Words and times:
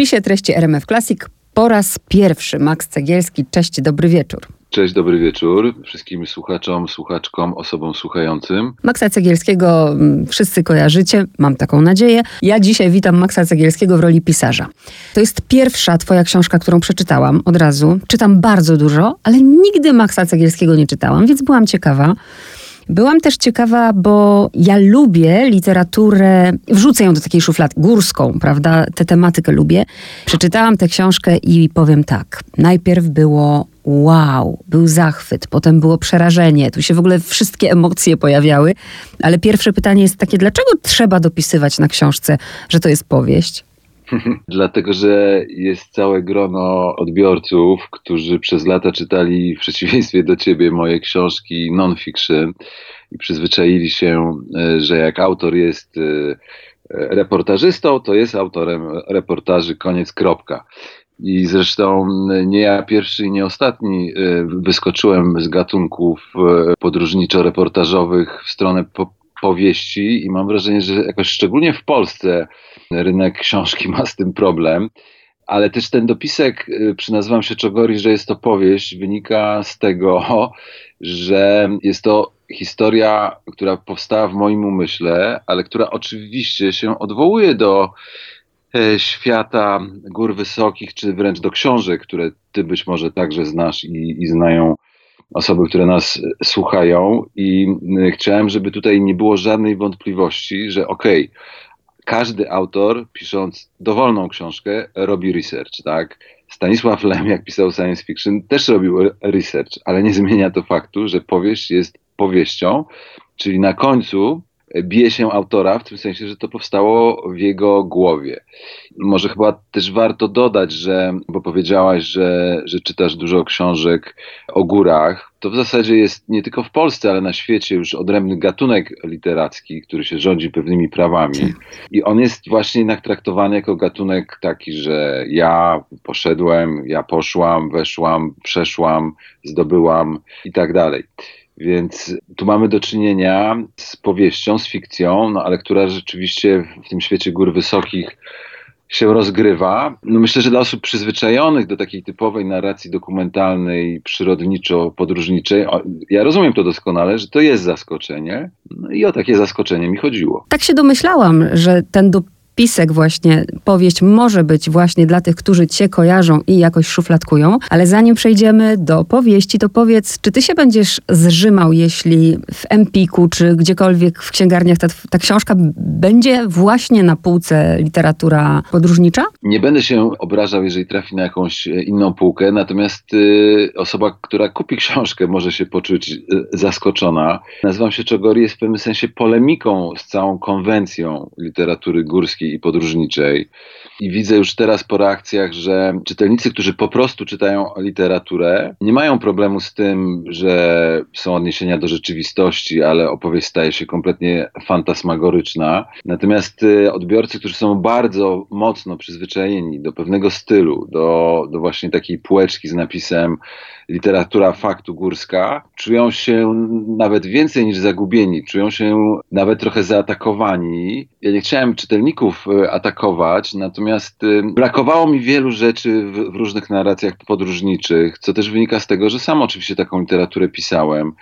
spisie 0.00 0.20
treści 0.20 0.56
RMF 0.56 0.86
Classic 0.86 1.20
po 1.54 1.68
raz 1.68 1.98
pierwszy 2.08 2.58
Max 2.58 2.88
Cegielski. 2.88 3.44
Cześć, 3.50 3.80
dobry 3.80 4.08
wieczór. 4.08 4.40
Cześć, 4.70 4.94
dobry 4.94 5.18
wieczór 5.18 5.74
wszystkim 5.84 6.26
słuchaczom, 6.26 6.88
słuchaczkom, 6.88 7.54
osobom 7.54 7.94
słuchającym. 7.94 8.72
Maxa 8.82 9.10
Cegielskiego 9.10 9.92
mm, 9.92 10.26
wszyscy 10.26 10.62
kojarzycie, 10.62 11.24
mam 11.38 11.56
taką 11.56 11.82
nadzieję. 11.82 12.22
Ja 12.42 12.60
dzisiaj 12.60 12.90
witam 12.90 13.18
Maxa 13.18 13.44
Cegielskiego 13.44 13.96
w 13.96 14.00
roli 14.00 14.20
pisarza. 14.20 14.66
To 15.14 15.20
jest 15.20 15.40
pierwsza 15.48 15.98
twoja 15.98 16.24
książka, 16.24 16.58
którą 16.58 16.80
przeczytałam 16.80 17.42
od 17.44 17.56
razu. 17.56 17.98
Czytam 18.08 18.40
bardzo 18.40 18.76
dużo, 18.76 19.16
ale 19.22 19.40
nigdy 19.40 19.92
Maxa 19.92 20.26
Cegielskiego 20.26 20.76
nie 20.76 20.86
czytałam, 20.86 21.26
więc 21.26 21.42
byłam 21.42 21.66
ciekawa. 21.66 22.14
Byłam 22.90 23.20
też 23.20 23.36
ciekawa, 23.36 23.92
bo 23.92 24.50
ja 24.54 24.76
lubię 24.78 25.50
literaturę, 25.50 26.52
wrzucę 26.68 27.04
ją 27.04 27.14
do 27.14 27.20
takiej 27.20 27.40
szufladki, 27.40 27.80
górską, 27.80 28.38
prawda? 28.40 28.86
Tę 28.94 29.04
tematykę 29.04 29.52
lubię. 29.52 29.84
Przeczytałam 30.26 30.76
tę 30.76 30.88
książkę 30.88 31.36
i 31.36 31.68
powiem 31.68 32.04
tak. 32.04 32.42
Najpierw 32.58 33.04
było 33.04 33.66
wow, 33.84 34.58
był 34.68 34.86
zachwyt, 34.86 35.46
potem 35.46 35.80
było 35.80 35.98
przerażenie, 35.98 36.70
tu 36.70 36.82
się 36.82 36.94
w 36.94 36.98
ogóle 36.98 37.20
wszystkie 37.20 37.70
emocje 37.70 38.16
pojawiały, 38.16 38.74
ale 39.22 39.38
pierwsze 39.38 39.72
pytanie 39.72 40.02
jest 40.02 40.16
takie, 40.16 40.38
dlaczego 40.38 40.70
trzeba 40.82 41.20
dopisywać 41.20 41.78
na 41.78 41.88
książce, 41.88 42.38
że 42.68 42.80
to 42.80 42.88
jest 42.88 43.04
powieść? 43.04 43.64
Dlatego, 44.48 44.92
że 44.92 45.44
jest 45.48 45.92
całe 45.92 46.22
grono 46.22 46.96
odbiorców, 46.96 47.88
którzy 47.90 48.38
przez 48.38 48.66
lata 48.66 48.92
czytali 48.92 49.56
w 49.56 49.60
przeciwieństwie 49.60 50.24
do 50.24 50.36
ciebie 50.36 50.70
moje 50.70 51.00
książki 51.00 51.72
non-fiction 51.72 52.52
i 53.12 53.18
przyzwyczaili 53.18 53.90
się, 53.90 54.40
e, 54.58 54.80
że 54.80 54.96
jak 54.96 55.18
autor 55.18 55.54
jest 55.54 55.96
e, 55.96 56.36
reportażystą, 56.90 58.00
to 58.00 58.14
jest 58.14 58.34
autorem 58.34 58.82
reportaży, 59.08 59.76
koniec, 59.76 60.12
kropka. 60.12 60.64
I 61.22 61.46
zresztą 61.46 62.08
nie 62.46 62.60
ja 62.60 62.82
pierwszy 62.82 63.26
i 63.26 63.30
nie 63.30 63.44
ostatni 63.44 64.12
e, 64.16 64.46
wyskoczyłem 64.46 65.40
z 65.40 65.48
gatunków 65.48 66.32
podróżniczo-reportażowych 66.80 68.42
w 68.44 68.50
stronę 68.50 68.84
po 68.84 69.19
powieści 69.40 70.24
i 70.24 70.30
mam 70.30 70.46
wrażenie, 70.46 70.80
że 70.80 70.94
jakoś 70.94 71.28
szczególnie 71.28 71.72
w 71.72 71.84
Polsce 71.84 72.46
rynek 72.90 73.38
książki 73.38 73.88
ma 73.88 74.06
z 74.06 74.16
tym 74.16 74.32
problem. 74.32 74.90
Ale 75.46 75.70
też 75.70 75.90
ten 75.90 76.06
dopisek, 76.06 76.68
y, 76.68 76.94
przynazywam 76.94 77.42
się 77.42 77.56
Czogori, 77.56 77.98
że 77.98 78.10
jest 78.10 78.28
to 78.28 78.36
powieść, 78.36 78.96
wynika 78.96 79.62
z 79.62 79.78
tego, 79.78 80.22
że 81.00 81.68
jest 81.82 82.02
to 82.02 82.32
historia, 82.52 83.36
która 83.52 83.76
powstała 83.76 84.28
w 84.28 84.34
moim 84.34 84.64
umyśle, 84.64 85.40
ale 85.46 85.64
która 85.64 85.90
oczywiście 85.90 86.72
się 86.72 86.98
odwołuje 86.98 87.54
do 87.54 87.90
e, 88.74 88.98
świata 88.98 89.80
gór 90.10 90.34
wysokich, 90.34 90.94
czy 90.94 91.12
wręcz 91.12 91.40
do 91.40 91.50
książek, 91.50 92.02
które 92.02 92.30
ty 92.52 92.64
być 92.64 92.86
może 92.86 93.12
także 93.12 93.46
znasz 93.46 93.84
i, 93.84 94.16
i 94.18 94.26
znają 94.26 94.74
osoby, 95.34 95.68
które 95.68 95.86
nas 95.86 96.20
słuchają. 96.44 97.24
I 97.36 97.66
y, 97.98 98.10
chciałem, 98.10 98.48
żeby 98.48 98.70
tutaj 98.70 99.00
nie 99.00 99.14
było 99.14 99.36
żadnej 99.36 99.76
wątpliwości, 99.76 100.70
że 100.70 100.88
okej, 100.88 101.24
okay, 101.24 101.40
każdy 102.04 102.50
autor, 102.50 103.06
pisząc 103.12 103.70
dowolną 103.80 104.28
książkę, 104.28 104.88
robi 104.94 105.32
research, 105.32 105.82
tak? 105.84 106.18
Stanisław 106.48 107.04
Lem, 107.04 107.26
jak 107.26 107.44
pisał 107.44 107.72
science 107.72 108.04
fiction, 108.04 108.42
też 108.42 108.68
robił 108.68 108.98
research, 109.22 109.72
ale 109.84 110.02
nie 110.02 110.14
zmienia 110.14 110.50
to 110.50 110.62
faktu, 110.62 111.08
że 111.08 111.20
powieść 111.20 111.70
jest 111.70 111.98
powieścią, 112.16 112.84
czyli 113.36 113.60
na 113.60 113.74
końcu 113.74 114.42
bije 114.82 115.10
się 115.10 115.32
autora, 115.32 115.78
w 115.78 115.84
tym 115.84 115.98
sensie, 115.98 116.28
że 116.28 116.36
to 116.36 116.48
powstało 116.48 117.30
w 117.32 117.38
jego 117.38 117.84
głowie. 117.84 118.40
Może 118.98 119.28
chyba 119.28 119.60
też 119.70 119.92
warto 119.92 120.28
dodać, 120.28 120.72
że, 120.72 121.12
bo 121.28 121.40
powiedziałaś, 121.40 122.04
że, 122.04 122.62
że 122.64 122.80
czytasz 122.80 123.16
dużo 123.16 123.44
książek 123.44 124.16
o 124.48 124.64
górach, 124.64 125.30
to 125.40 125.50
w 125.50 125.56
zasadzie 125.56 125.96
jest 125.96 126.28
nie 126.28 126.42
tylko 126.42 126.62
w 126.62 126.70
Polsce, 126.70 127.10
ale 127.10 127.20
na 127.20 127.32
świecie 127.32 127.74
już 127.74 127.94
odrębny 127.94 128.36
gatunek 128.36 128.92
literacki, 129.04 129.82
który 129.82 130.04
się 130.04 130.18
rządzi 130.18 130.50
pewnymi 130.50 130.88
prawami. 130.88 131.34
Tak. 131.34 131.86
I 131.90 132.02
on 132.02 132.20
jest 132.20 132.48
właśnie 132.48 132.80
jednak 132.80 133.00
traktowany 133.00 133.56
jako 133.56 133.76
gatunek 133.76 134.38
taki, 134.42 134.72
że 134.72 135.24
ja 135.28 135.84
poszedłem, 136.02 136.82
ja 136.86 137.02
poszłam, 137.02 137.70
weszłam, 137.70 138.34
przeszłam, 138.42 139.12
zdobyłam 139.44 140.18
i 140.44 140.52
tak 140.52 140.72
dalej. 140.72 141.04
Więc 141.60 142.16
tu 142.36 142.46
mamy 142.46 142.68
do 142.68 142.80
czynienia 142.80 143.56
z 143.76 143.96
powieścią, 143.96 144.58
z 144.58 144.68
fikcją, 144.68 145.30
no 145.30 145.44
ale 145.44 145.58
która 145.58 145.88
rzeczywiście 145.88 146.64
w 146.86 146.88
tym 146.88 147.00
świecie 147.00 147.32
gór 147.32 147.54
wysokich 147.54 148.16
się 148.88 149.14
rozgrywa. 149.14 149.98
No 150.02 150.20
myślę, 150.20 150.42
że 150.42 150.50
dla 150.50 150.60
osób 150.60 150.80
przyzwyczajonych 150.80 151.66
do 151.66 151.76
takiej 151.76 152.02
typowej 152.02 152.44
narracji 152.44 152.90
dokumentalnej, 152.90 154.00
przyrodniczo-podróżniczej, 154.00 155.66
ja 156.10 156.24
rozumiem 156.24 156.52
to 156.52 156.64
doskonale, 156.64 157.18
że 157.18 157.28
to 157.28 157.40
jest 157.40 157.62
zaskoczenie. 157.62 158.50
No 158.70 158.90
i 158.90 159.04
o 159.04 159.12
takie 159.12 159.36
zaskoczenie 159.36 159.90
mi 159.90 159.96
chodziło. 159.96 160.44
Tak 160.48 160.62
się 160.62 160.74
domyślałam, 160.74 161.44
że 161.52 161.82
ten 161.90 162.10
do 162.10 162.22
spisek 162.52 162.92
właśnie, 162.92 163.44
powieść 163.64 164.02
może 164.02 164.44
być 164.44 164.70
właśnie 164.70 165.06
dla 165.06 165.20
tych, 165.20 165.34
którzy 165.34 165.66
cię 165.66 165.88
kojarzą 165.88 166.40
i 166.46 166.58
jakoś 166.58 166.86
szufladkują, 166.86 167.58
ale 167.70 167.86
zanim 167.86 168.14
przejdziemy 168.14 168.76
do 168.78 169.04
powieści, 169.04 169.58
to 169.58 169.68
powiedz, 169.68 170.20
czy 170.20 170.32
ty 170.32 170.42
się 170.42 170.54
będziesz 170.54 171.00
zrzymał, 171.08 171.72
jeśli 171.72 172.36
w 172.54 172.66
Empiku, 172.68 173.28
czy 173.28 173.56
gdziekolwiek 173.56 174.22
w 174.22 174.30
księgarniach 174.30 174.78
ta, 174.78 174.86
ta 175.10 175.18
książka 175.18 175.54
będzie 175.76 176.46
właśnie 176.48 177.02
na 177.02 177.16
półce 177.16 177.78
literatura 177.80 178.62
podróżnicza? 178.72 179.24
Nie 179.42 179.60
będę 179.60 179.82
się 179.82 180.10
obrażał, 180.18 180.64
jeżeli 180.64 180.86
trafi 180.86 181.16
na 181.16 181.22
jakąś 181.22 181.66
inną 181.66 182.14
półkę, 182.14 182.52
natomiast 182.52 183.14
y, 183.14 183.72
osoba, 183.76 184.18
która 184.20 184.48
kupi 184.48 184.76
książkę, 184.76 185.26
może 185.26 185.52
się 185.52 185.66
poczuć 185.66 186.10
y, 186.10 186.20
zaskoczona. 186.52 187.40
Nazywam 187.62 187.92
się 187.92 188.04
Czogori, 188.04 188.42
jest 188.42 188.54
w 188.54 188.58
pewnym 188.58 188.78
sensie 188.78 189.08
polemiką 189.08 189.92
z 189.96 190.06
całą 190.06 190.38
konwencją 190.38 191.30
literatury 191.38 192.04
górskiej 192.04 192.49
i 192.54 192.58
podróżniczej. 192.58 193.48
I 194.00 194.10
widzę 194.10 194.36
już 194.36 194.54
teraz 194.54 194.84
po 194.84 194.96
reakcjach, 194.96 195.52
że 195.52 195.92
czytelnicy, 196.04 196.50
którzy 196.50 196.74
po 196.74 196.88
prostu 196.88 197.24
czytają 197.24 197.70
literaturę, 197.76 198.74
nie 198.80 198.92
mają 198.92 199.18
problemu 199.18 199.60
z 199.60 199.74
tym, 199.74 200.24
że 200.28 201.04
są 201.14 201.34
odniesienia 201.34 201.78
do 201.78 201.88
rzeczywistości, 201.88 202.82
ale 202.82 203.10
opowieść 203.10 203.46
staje 203.46 203.72
się 203.72 203.86
kompletnie 203.86 204.50
fantasmagoryczna. 204.66 205.84
Natomiast 206.04 206.62
y, 206.62 206.92
odbiorcy, 206.92 207.38
którzy 207.38 207.54
są 207.54 207.74
bardzo 207.74 208.46
mocno 208.50 208.96
przyzwyczajeni 208.96 209.80
do 209.80 209.92
pewnego 209.92 210.30
stylu, 210.30 210.86
do, 210.90 211.46
do 211.50 211.58
właśnie 211.58 211.90
takiej 211.90 212.18
półeczki 212.18 212.68
z 212.68 212.74
napisem 212.74 213.36
literatura 213.90 214.52
faktu 214.52 214.94
górska, 214.94 215.62
czują 215.76 216.10
się 216.10 216.54
nawet 216.98 217.26
więcej 217.26 217.66
niż 217.66 217.76
zagubieni, 217.76 218.44
czują 218.44 218.70
się 218.70 219.16
nawet 219.32 219.60
trochę 219.60 219.82
zaatakowani. 219.84 221.08
Ja 221.22 221.30
nie 221.30 221.40
chciałem 221.40 221.74
czytelników 221.74 222.46
y, 222.46 222.70
atakować, 222.70 223.54
natomiast 223.54 224.22
y, 224.22 224.42
brakowało 224.54 225.06
mi 225.06 225.20
wielu 225.20 225.50
rzeczy 225.50 226.04
w 226.12 226.36
różnych 226.36 226.70
narracjach 226.70 227.14
podróżniczych, 227.26 228.18
co 228.18 228.32
też 228.32 228.50
wynika 228.50 228.80
z 228.80 228.86
tego, 228.86 229.10
że 229.10 229.18
sam 229.18 229.42
oczywiście 229.42 229.76
taką 229.76 230.00
literaturę 230.00 230.48
pisałem 230.48 231.12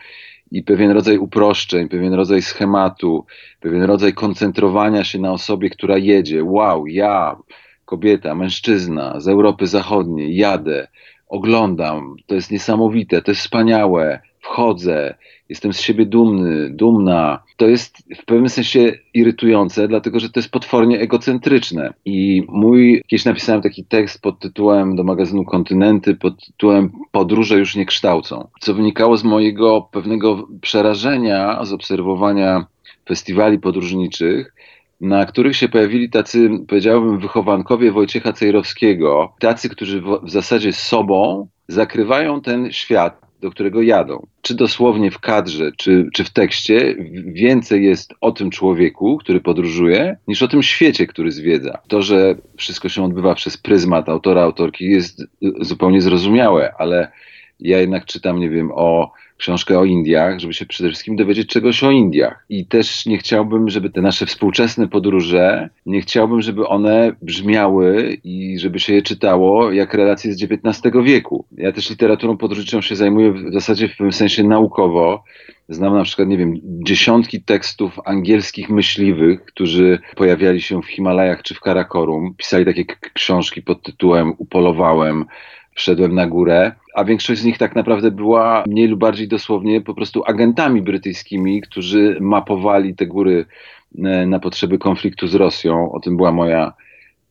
i 0.51 0.63
pewien 0.63 0.91
rodzaj 0.91 1.19
uproszczeń, 1.19 1.89
pewien 1.89 2.15
rodzaj 2.15 2.43
schematu, 2.43 3.27
pewien 3.61 3.83
rodzaj 3.83 4.13
koncentrowania 4.13 5.05
się 5.05 5.19
na 5.19 5.33
osobie, 5.33 5.71
która 5.71 5.99
jedzie. 5.99 6.45
Wow, 6.45 6.87
ja, 6.87 7.37
kobieta, 7.85 8.35
mężczyzna 8.35 9.21
z 9.21 9.29
Europy 9.29 9.67
Zachodniej, 9.67 10.37
jadę, 10.37 10.89
oglądam, 11.29 12.17
to 12.27 12.35
jest 12.35 12.51
niesamowite, 12.51 13.23
to 13.23 13.31
jest 13.31 13.41
wspaniałe, 13.41 14.21
wchodzę, 14.41 15.15
jestem 15.49 15.73
z 15.73 15.81
siebie 15.81 16.07
dumny, 16.07 16.71
dumna. 16.71 17.43
To 17.57 17.69
jest 17.69 17.99
w 18.23 18.25
pewnym 18.25 18.49
sensie 18.49 18.93
irytujące, 19.15 19.89
dlatego 19.89 20.21
że 20.21 20.31
to 20.31 20.41
jest 20.41 20.51
potwornie 20.51 21.01
egocentryczne. 21.01 21.95
I 22.05 22.43
mój, 22.49 23.03
kiedyś 23.07 23.25
napisałem 23.25 23.63
taki 23.63 23.85
tekst 23.85 24.23
pod 24.23 24.39
tytułem 24.39 24.97
do 24.97 25.05
magazynu 25.05 25.45
Kontynenty, 25.45 26.15
pod 26.15 26.47
tytułem 26.47 26.93
Podróże 27.13 27.59
już 27.59 27.77
nie 27.77 27.87
kształcą, 27.87 28.49
co 28.61 28.75
wynikało 28.75 29.17
z 29.17 29.25
mojego 29.25 29.89
pewnego 29.93 30.49
przerażenia, 30.61 31.65
z 31.65 31.73
obserwowania 31.73 32.67
festiwali 33.09 33.59
podróżniczych, 33.59 34.55
na 35.01 35.27
których 35.27 35.57
się 35.57 35.69
pojawili 35.69 36.11
tacy, 36.11 36.51
powiedziałbym, 36.69 37.19
wychowankowie 37.19 37.93
Wojciecha 37.93 38.33
Cejrowskiego, 38.33 39.33
tacy, 39.41 39.69
którzy 39.69 40.01
w, 40.01 40.21
w 40.23 40.31
zasadzie 40.31 40.73
sobą 40.73 41.49
zakrywają 41.69 42.41
ten 42.41 42.73
świat, 42.73 43.21
do 43.41 43.51
którego 43.51 43.83
jadą. 43.83 44.27
Czy 44.43 44.55
dosłownie 44.55 45.11
w 45.11 45.19
kadrze, 45.19 45.73
czy, 45.77 46.09
czy 46.15 46.25
w 46.25 46.31
tekście, 46.31 46.95
więcej 47.25 47.85
jest 47.85 48.15
o 48.21 48.33
tym 48.33 48.51
człowieku, 48.51 49.19
który 49.19 49.41
podróżuje, 49.41 50.17
niż 50.29 50.43
o 50.43 50.49
tym 50.49 50.63
świecie, 50.63 51.07
który 51.07 51.33
zwiedza. 51.33 51.79
To, 51.89 52.03
że 52.03 52.35
wszystko 52.57 52.89
się 52.89 53.05
odbywa 53.05 53.35
przez 53.35 53.57
pryzmat 53.57 54.09
autora, 54.09 54.43
autorki 54.43 54.85
jest 54.85 55.23
zupełnie 55.61 56.01
zrozumiałe, 56.01 56.73
ale 56.79 57.13
Ja 57.61 57.79
jednak 57.79 58.05
czytam, 58.05 58.41
nie 58.41 58.51
wiem, 58.51 58.71
o 58.75 59.13
książkę 59.39 59.79
o 59.79 59.85
Indiach, 59.85 60.41
żeby 60.41 60.55
się 60.55 60.67
przede 60.67 60.89
wszystkim 60.89 61.17
dowiedzieć 61.17 61.49
czegoś 61.49 61.85
o 61.85 61.91
Indiach. 61.91 62.45
I 62.49 62.67
też 62.67 63.07
nie 63.07 63.19
chciałbym, 63.19 63.69
żeby 63.69 63.91
te 63.91 64.01
nasze 64.01 64.27
współczesne 64.27 64.89
podróże, 64.89 65.69
nie 65.87 66.01
chciałbym, 66.01 66.43
żeby 66.43 66.67
one 66.67 67.13
brzmiały 67.23 68.19
i 68.25 68.59
żeby 68.59 68.81
się 68.81 68.95
je 68.95 69.03
czytało 69.03 69.73
jak 69.73 69.95
relacje 69.95 70.33
z 70.33 70.43
XIX 70.43 70.95
wieku. 71.05 71.45
Ja 71.57 71.73
też 71.73 71.91
literaturą 71.91 72.37
podróżniczą 72.37 72.81
się 72.81 72.97
zajmuję 72.97 73.33
w 73.33 73.53
zasadzie 73.53 73.89
w 73.89 73.91
pewnym 73.91 74.13
sensie 74.13 74.45
naukowo. 74.45 75.25
Znam 75.69 75.95
na 75.95 76.05
przykład, 76.05 76.29
nie 76.29 76.39
wiem, 76.39 76.55
dziesiątki 76.65 77.43
tekstów 77.43 78.01
angielskich 78.05 78.71
myśliwych, 78.71 79.45
którzy 79.45 79.99
pojawiali 80.17 80.63
się 80.63 80.83
w 80.83 80.87
Himalajach 80.87 81.43
czy 81.43 81.55
w 81.55 81.61
Karakorum. 81.61 82.35
Pisali 82.37 82.65
takie 82.65 82.85
książki 83.15 83.63
pod 83.63 83.83
tytułem 83.83 84.33
Upolowałem, 84.39 85.25
wszedłem 85.75 86.15
na 86.15 86.27
górę, 86.27 86.73
a 86.99 87.05
większość 87.05 87.41
z 87.41 87.45
nich 87.45 87.59
tak 87.59 87.75
naprawdę 87.75 88.11
była 88.11 88.65
mniej 88.67 88.89
lub 88.89 89.01
bardziej 89.01 89.29
dosłownie 89.29 89.81
po 89.81 89.95
prostu 89.95 90.23
agentami 90.27 90.83
brytyjskimi, 90.83 91.61
którzy 91.61 92.19
mapowali 92.21 92.95
te 92.95 93.07
góry 93.07 93.47
e, 93.99 94.27
na 94.27 94.39
potrzeby 94.39 94.79
konfliktu 94.79 95.27
z 95.27 95.35
Rosją. 95.35 95.93
O 95.93 96.01
tym 96.01 96.17
była 96.17 96.33
moja 96.33 96.73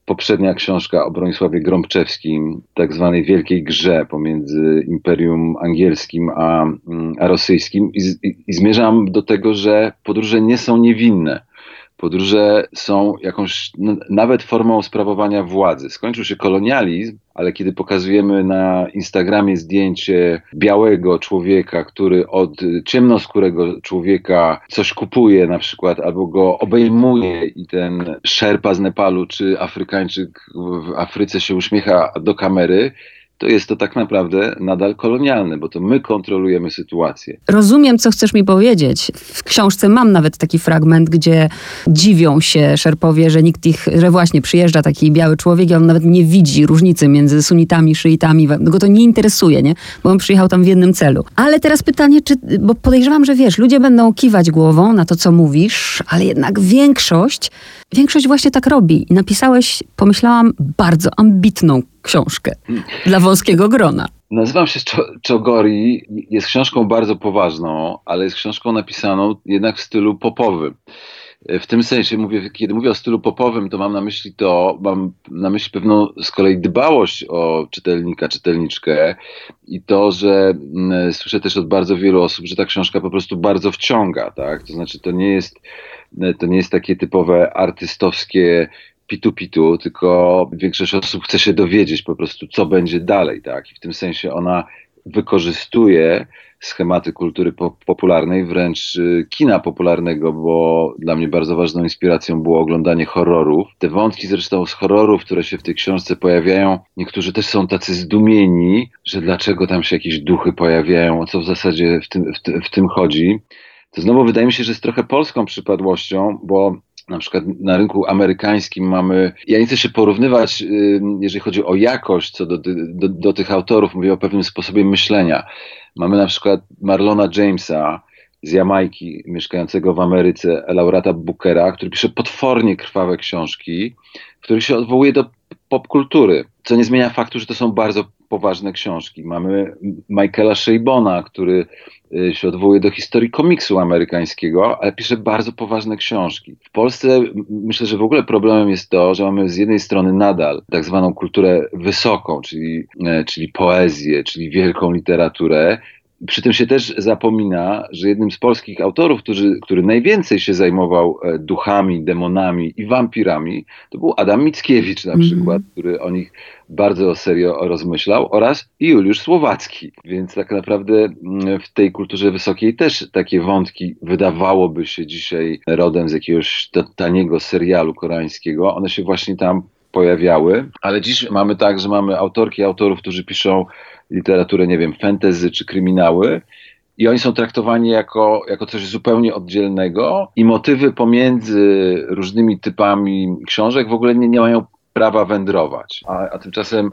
poprzednia 0.05 0.53
książka 0.53 1.05
o 1.05 1.11
Bronisławie 1.11 1.61
Grąbczewskim, 1.61 2.61
tak 2.73 2.93
zwanej 2.93 3.23
wielkiej 3.23 3.63
grze 3.63 4.05
pomiędzy 4.09 4.85
Imperium 4.87 5.55
Angielskim 5.61 6.29
a, 6.29 6.63
mm, 6.63 7.13
a 7.19 7.27
rosyjskim. 7.27 7.91
I, 7.93 8.27
i, 8.27 8.35
I 8.47 8.53
zmierzam 8.53 9.11
do 9.11 9.21
tego, 9.21 9.53
że 9.53 9.93
podróże 10.03 10.41
nie 10.41 10.57
są 10.57 10.77
niewinne 10.77 11.41
Podróże 11.97 12.67
są 12.75 13.13
jakąś 13.21 13.71
nawet 14.09 14.43
formą 14.43 14.81
sprawowania 14.81 15.43
władzy. 15.43 15.89
Skończył 15.89 16.23
się 16.23 16.35
kolonializm, 16.35 17.17
ale 17.33 17.53
kiedy 17.53 17.73
pokazujemy 17.73 18.43
na 18.43 18.87
Instagramie 18.93 19.57
zdjęcie 19.57 20.41
białego 20.55 21.19
człowieka, 21.19 21.83
który 21.83 22.27
od 22.27 22.61
ciemnoskórego 22.85 23.81
człowieka 23.81 24.61
coś 24.69 24.93
kupuje 24.93 25.47
na 25.47 25.59
przykład, 25.59 25.99
albo 25.99 26.27
go 26.27 26.59
obejmuje 26.59 27.45
i 27.45 27.67
ten 27.67 28.15
szerpa 28.25 28.73
z 28.73 28.79
Nepalu 28.79 29.25
czy 29.25 29.59
Afrykańczyk 29.59 30.45
w 30.55 30.93
Afryce 30.97 31.41
się 31.41 31.55
uśmiecha 31.55 32.11
do 32.21 32.35
kamery, 32.35 32.91
to 33.37 33.47
jest 33.47 33.67
to 33.67 33.75
tak 33.75 33.95
naprawdę 33.95 34.55
nadal 34.59 34.95
kolonialne, 34.95 35.57
bo 35.57 35.69
to 35.69 35.79
my 35.79 35.99
kontrolujemy 35.99 36.71
sytuację. 36.71 37.37
Rozumiem, 37.47 37.97
co 37.97 38.11
chcesz 38.11 38.33
mi 38.33 38.43
powiedzieć. 38.43 39.11
W 39.15 39.43
książce 39.43 39.89
mam 39.89 40.11
nawet 40.11 40.37
taki 40.37 40.59
fragment, 40.59 41.09
gdzie 41.09 41.49
dziwią 41.87 42.41
się 42.41 42.77
szerpowie, 42.77 43.29
że 43.29 43.43
nikt 43.43 43.65
ich, 43.65 43.85
że 43.95 44.11
właśnie 44.11 44.41
przyjeżdża 44.41 44.81
taki 44.81 45.11
biały 45.11 45.37
człowiek 45.37 45.69
i 45.69 45.73
on 45.73 45.85
nawet 45.85 46.05
nie 46.05 46.23
widzi 46.23 46.65
różnicy 46.65 47.07
między 47.07 47.43
sunitami, 47.43 47.95
szyitami, 47.95 48.47
go 48.59 48.79
to 48.79 48.87
nie 48.87 49.03
interesuje, 49.03 49.63
nie? 49.63 49.73
Bo 50.03 50.09
on 50.09 50.17
przyjechał 50.17 50.47
tam 50.47 50.63
w 50.63 50.67
jednym 50.67 50.93
celu. 50.93 51.25
Ale 51.35 51.59
teraz 51.59 51.83
pytanie, 51.83 52.21
czy, 52.21 52.35
bo 52.59 52.75
podejrzewam, 52.75 53.25
że 53.25 53.35
wiesz, 53.35 53.57
ludzie 53.57 53.79
będą 53.79 54.13
kiwać 54.13 54.51
głową 54.51 54.93
na 54.93 55.05
to, 55.05 55.15
co 55.15 55.31
mówisz, 55.31 56.03
ale 56.07 56.25
jednak 56.25 56.59
większość, 56.59 57.51
większość 57.93 58.27
właśnie 58.27 58.51
tak 58.51 58.67
robi. 58.67 59.05
I 59.09 59.13
napisałeś, 59.13 59.83
pomyślałam, 59.95 60.53
bardzo 60.77 61.09
ambitną 61.17 61.81
książkę 62.07 62.51
dla 63.05 63.19
wąskiego 63.19 63.69
grona. 63.69 64.07
Nazywam 64.31 64.67
się 64.67 64.79
Czogori. 65.21 66.05
Jest 66.29 66.47
książką 66.47 66.87
bardzo 66.87 67.15
poważną, 67.15 67.99
ale 68.05 68.23
jest 68.23 68.35
książką 68.35 68.71
napisaną 68.71 69.35
jednak 69.45 69.77
w 69.77 69.81
stylu 69.81 70.15
popowym. 70.15 70.73
W 71.61 71.67
tym 71.67 71.83
sensie 71.83 72.17
mówię, 72.17 72.49
kiedy 72.49 72.73
mówię 72.73 72.89
o 72.89 72.95
stylu 72.95 73.19
popowym, 73.19 73.69
to 73.69 73.77
mam 73.77 73.93
na 73.93 74.01
myśli 74.01 74.33
to, 74.33 74.77
mam 74.81 75.11
na 75.31 75.49
myśli 75.49 75.71
pewną 75.71 76.07
z 76.23 76.31
kolei 76.31 76.57
dbałość 76.57 77.25
o 77.29 77.67
czytelnika, 77.71 78.27
czytelniczkę 78.27 79.15
i 79.67 79.81
to, 79.81 80.11
że 80.11 80.53
mm, 80.75 81.13
słyszę 81.13 81.39
też 81.39 81.57
od 81.57 81.67
bardzo 81.67 81.97
wielu 81.97 82.21
osób, 82.21 82.45
że 82.45 82.55
ta 82.55 82.65
książka 82.65 83.01
po 83.01 83.09
prostu 83.09 83.37
bardzo 83.37 83.71
wciąga, 83.71 84.31
tak? 84.31 84.63
To 84.63 84.73
znaczy 84.73 84.99
to 84.99 85.11
nie 85.11 85.29
jest, 85.29 85.59
to 86.39 86.45
nie 86.45 86.57
jest 86.57 86.71
takie 86.71 86.95
typowe 86.95 87.53
artystowskie 87.53 88.69
pitu-pitu, 89.07 89.77
tylko 89.77 90.49
większość 90.53 90.93
osób 90.93 91.23
chce 91.23 91.39
się 91.39 91.53
dowiedzieć 91.53 92.01
po 92.01 92.15
prostu, 92.15 92.47
co 92.47 92.65
będzie 92.65 92.99
dalej, 92.99 93.41
tak? 93.41 93.71
I 93.71 93.75
w 93.75 93.79
tym 93.79 93.93
sensie 93.93 94.33
ona 94.33 94.63
wykorzystuje 95.05 96.27
schematy 96.59 97.13
kultury 97.13 97.53
po 97.53 97.77
popularnej, 97.85 98.45
wręcz 98.45 98.95
y, 98.95 99.27
kina 99.29 99.59
popularnego, 99.59 100.33
bo 100.33 100.95
dla 100.99 101.15
mnie 101.15 101.27
bardzo 101.27 101.55
ważną 101.55 101.83
inspiracją 101.83 102.41
było 102.41 102.59
oglądanie 102.59 103.05
horrorów. 103.05 103.67
Te 103.77 103.89
wątki 103.89 104.27
zresztą 104.27 104.65
z 104.65 104.73
horrorów, 104.73 105.21
które 105.25 105.43
się 105.43 105.57
w 105.57 105.63
tej 105.63 105.75
książce 105.75 106.15
pojawiają, 106.15 106.79
niektórzy 106.97 107.33
też 107.33 107.45
są 107.45 107.67
tacy 107.67 107.93
zdumieni, 107.93 108.89
że 109.05 109.21
dlaczego 109.21 109.67
tam 109.67 109.83
się 109.83 109.95
jakieś 109.95 110.19
duchy 110.19 110.53
pojawiają, 110.53 111.21
o 111.21 111.25
co 111.25 111.39
w 111.39 111.45
zasadzie 111.45 111.99
w 112.03 112.09
tym, 112.09 112.33
w, 112.33 112.65
w 112.65 112.69
tym 112.69 112.87
chodzi. 112.87 113.39
To 113.91 114.01
znowu 114.01 114.25
wydaje 114.25 114.45
mi 114.45 114.53
się, 114.53 114.63
że 114.63 114.71
jest 114.71 114.83
trochę 114.83 115.03
polską 115.03 115.45
przypadłością, 115.45 116.39
bo 116.43 116.75
na 117.09 117.19
przykład 117.19 117.43
na 117.59 117.77
rynku 117.77 118.05
amerykańskim 118.07 118.87
mamy, 118.87 119.33
ja 119.47 119.59
nie 119.59 119.65
chcę 119.65 119.77
się 119.77 119.89
porównywać, 119.89 120.63
jeżeli 121.19 121.39
chodzi 121.39 121.63
o 121.63 121.75
jakość 121.75 122.31
co 122.31 122.45
do, 122.45 122.57
do, 122.57 123.09
do 123.09 123.33
tych 123.33 123.51
autorów, 123.51 123.95
mówię 123.95 124.13
o 124.13 124.17
pewnym 124.17 124.43
sposobie 124.43 124.85
myślenia. 124.85 125.43
Mamy 125.95 126.17
na 126.17 126.27
przykład 126.27 126.61
Marlona 126.81 127.29
Jamesa, 127.37 128.01
z 128.43 128.51
Jamajki, 128.51 129.23
mieszkającego 129.25 129.93
w 129.93 129.99
Ameryce, 129.99 130.63
laureata 130.67 131.13
Bookera, 131.13 131.71
który 131.71 131.91
pisze 131.91 132.09
potwornie 132.09 132.75
krwawe 132.75 133.17
książki, 133.17 133.95
w 134.39 134.43
których 134.43 134.63
się 134.63 134.77
odwołuje 134.77 135.13
do 135.13 135.25
popkultury, 135.69 136.45
co 136.63 136.75
nie 136.75 136.83
zmienia 136.83 137.09
faktu, 137.09 137.39
że 137.39 137.45
to 137.45 137.55
są 137.55 137.71
bardzo 137.71 138.05
poważne 138.29 138.73
książki. 138.73 139.23
Mamy 139.23 139.75
Michaela 140.09 140.55
Shabona, 140.55 141.23
który 141.23 141.65
y, 142.13 142.33
się 142.35 142.47
odwołuje 142.47 142.79
do 142.79 142.91
historii 142.91 143.29
komiksu 143.29 143.79
amerykańskiego, 143.79 144.81
ale 144.81 144.91
pisze 144.91 145.17
bardzo 145.17 145.51
poważne 145.51 145.97
książki. 145.97 146.55
W 146.63 146.71
Polsce 146.71 147.21
myślę, 147.49 147.87
że 147.87 147.97
w 147.97 148.01
ogóle 148.01 148.23
problemem 148.23 148.69
jest 148.69 148.89
to, 148.89 149.15
że 149.15 149.23
mamy 149.23 149.49
z 149.49 149.57
jednej 149.57 149.79
strony 149.79 150.13
nadal 150.13 150.61
tak 150.71 150.85
zwaną 150.85 151.13
kulturę 151.13 151.65
wysoką, 151.73 152.41
czyli, 152.41 152.83
e, 153.05 153.23
czyli 153.23 153.49
poezję, 153.49 154.23
czyli 154.23 154.49
wielką 154.49 154.91
literaturę, 154.91 155.77
przy 156.25 156.41
tym 156.41 156.53
się 156.53 156.67
też 156.67 156.93
zapomina, 156.97 157.87
że 157.91 158.09
jednym 158.09 158.31
z 158.31 158.37
polskich 158.37 158.81
autorów, 158.81 159.19
który, 159.19 159.59
który 159.61 159.83
najwięcej 159.83 160.39
się 160.39 160.53
zajmował 160.53 161.19
e, 161.23 161.39
duchami, 161.39 162.03
demonami 162.03 162.73
i 162.77 162.85
wampirami, 162.85 163.65
to 163.89 163.97
był 163.97 164.13
Adam 164.17 164.43
Mickiewicz 164.43 165.05
na 165.05 165.13
mhm. 165.13 165.29
przykład, 165.29 165.57
mm. 165.57 165.69
który 165.71 166.01
o 166.01 166.09
nich 166.09 166.33
bardzo 166.69 167.15
serio 167.15 167.67
rozmyślał, 167.67 168.27
oraz 168.31 168.69
Juliusz 168.79 169.19
Słowacki. 169.19 169.91
Więc 170.05 170.33
tak 170.33 170.51
naprawdę 170.51 170.95
mm, 170.95 171.59
w 171.59 171.73
tej 171.73 171.91
kulturze 171.91 172.31
wysokiej 172.31 172.75
też 172.75 173.07
takie 173.11 173.41
wątki 173.41 173.95
wydawałoby 174.01 174.85
się 174.85 175.05
dzisiaj 175.05 175.59
rodem 175.67 176.09
z 176.09 176.13
jakiegoś 176.13 176.69
taniego 176.95 177.39
serialu 177.39 177.93
koreańskiego. 177.93 178.75
One 178.75 178.89
się 178.89 179.03
właśnie 179.03 179.35
tam 179.35 179.63
pojawiały, 179.91 180.69
ale 180.81 181.01
dziś 181.01 181.29
mamy 181.29 181.55
tak, 181.55 181.79
że 181.79 181.89
mamy 181.89 182.17
autorki, 182.17 182.63
autorów, 182.63 182.99
którzy 182.99 183.23
piszą 183.23 183.65
literaturę, 184.11 184.67
nie 184.67 184.77
wiem, 184.77 184.93
fantasy 185.01 185.51
czy 185.51 185.65
kryminały. 185.65 186.41
I 186.97 187.07
oni 187.07 187.19
są 187.19 187.33
traktowani 187.33 187.89
jako, 187.89 188.41
jako 188.49 188.65
coś 188.65 188.87
zupełnie 188.87 189.35
oddzielnego, 189.35 190.31
i 190.35 190.45
motywy 190.45 190.93
pomiędzy 190.93 191.95
różnymi 192.07 192.59
typami 192.59 193.35
książek 193.47 193.89
w 193.89 193.93
ogóle 193.93 194.15
nie, 194.15 194.27
nie 194.27 194.39
mają 194.39 194.65
prawa 194.93 195.25
wędrować. 195.25 196.03
A, 196.07 196.29
a 196.29 196.39
tymczasem 196.39 196.91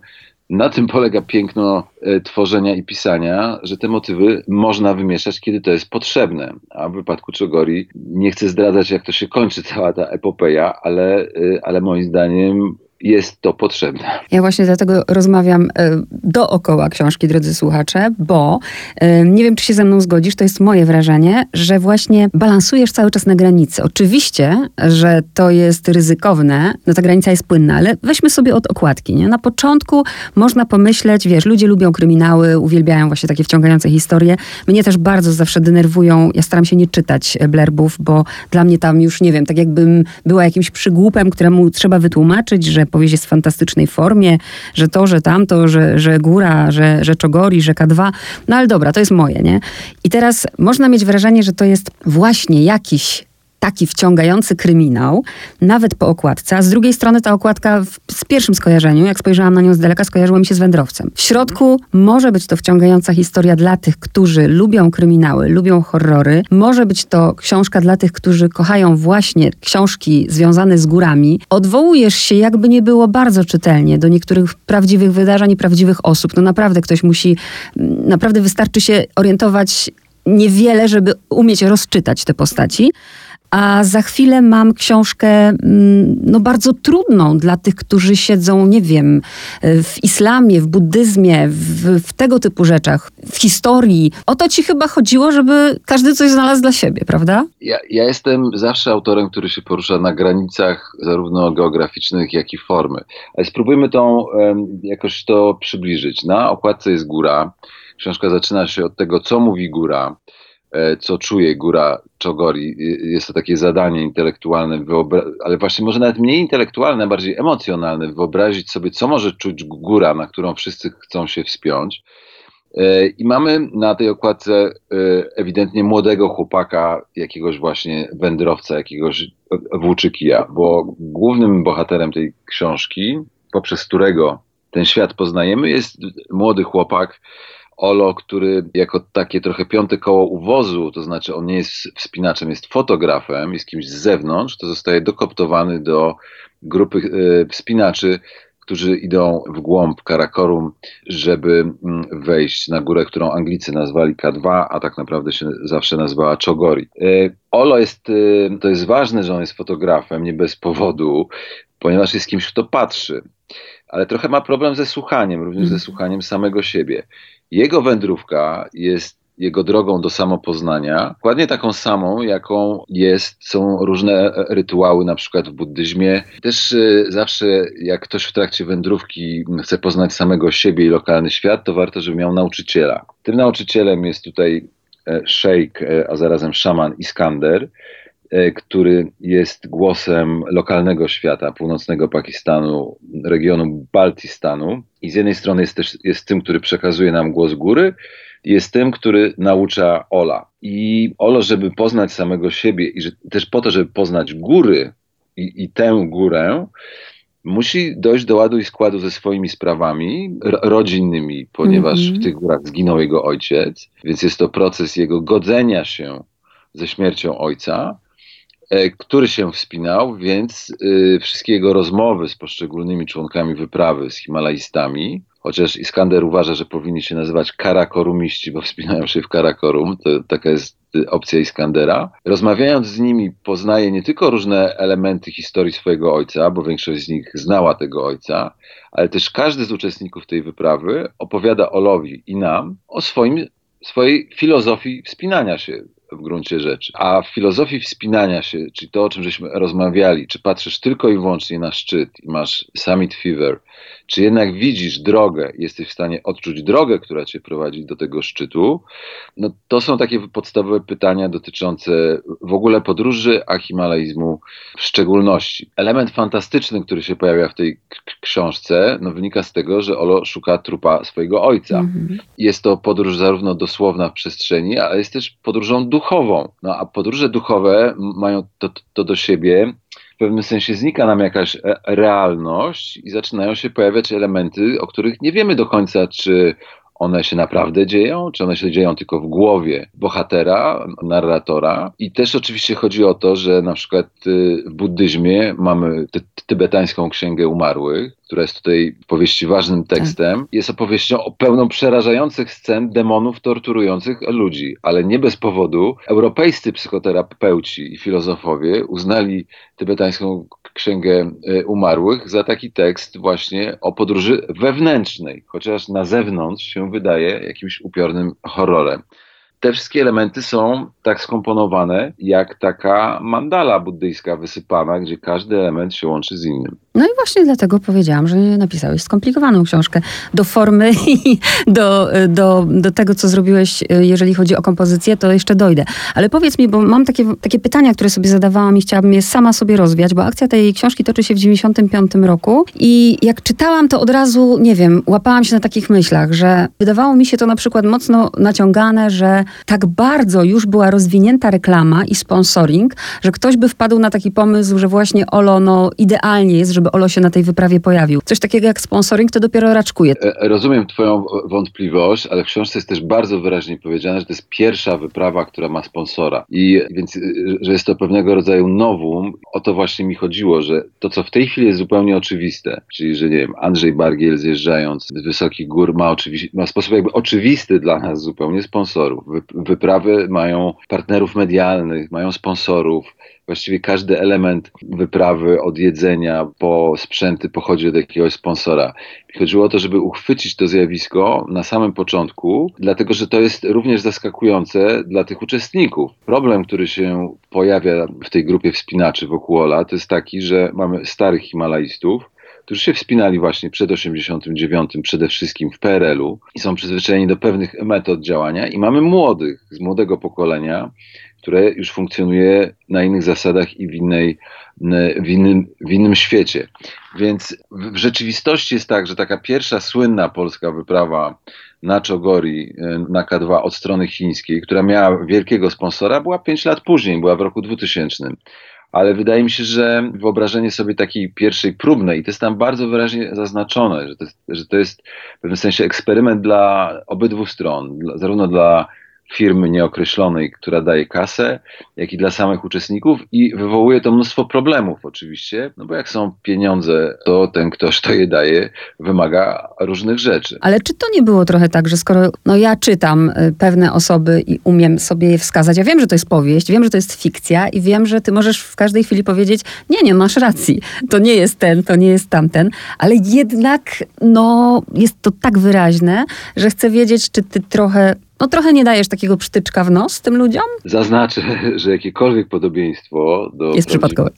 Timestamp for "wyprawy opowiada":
240.43-241.71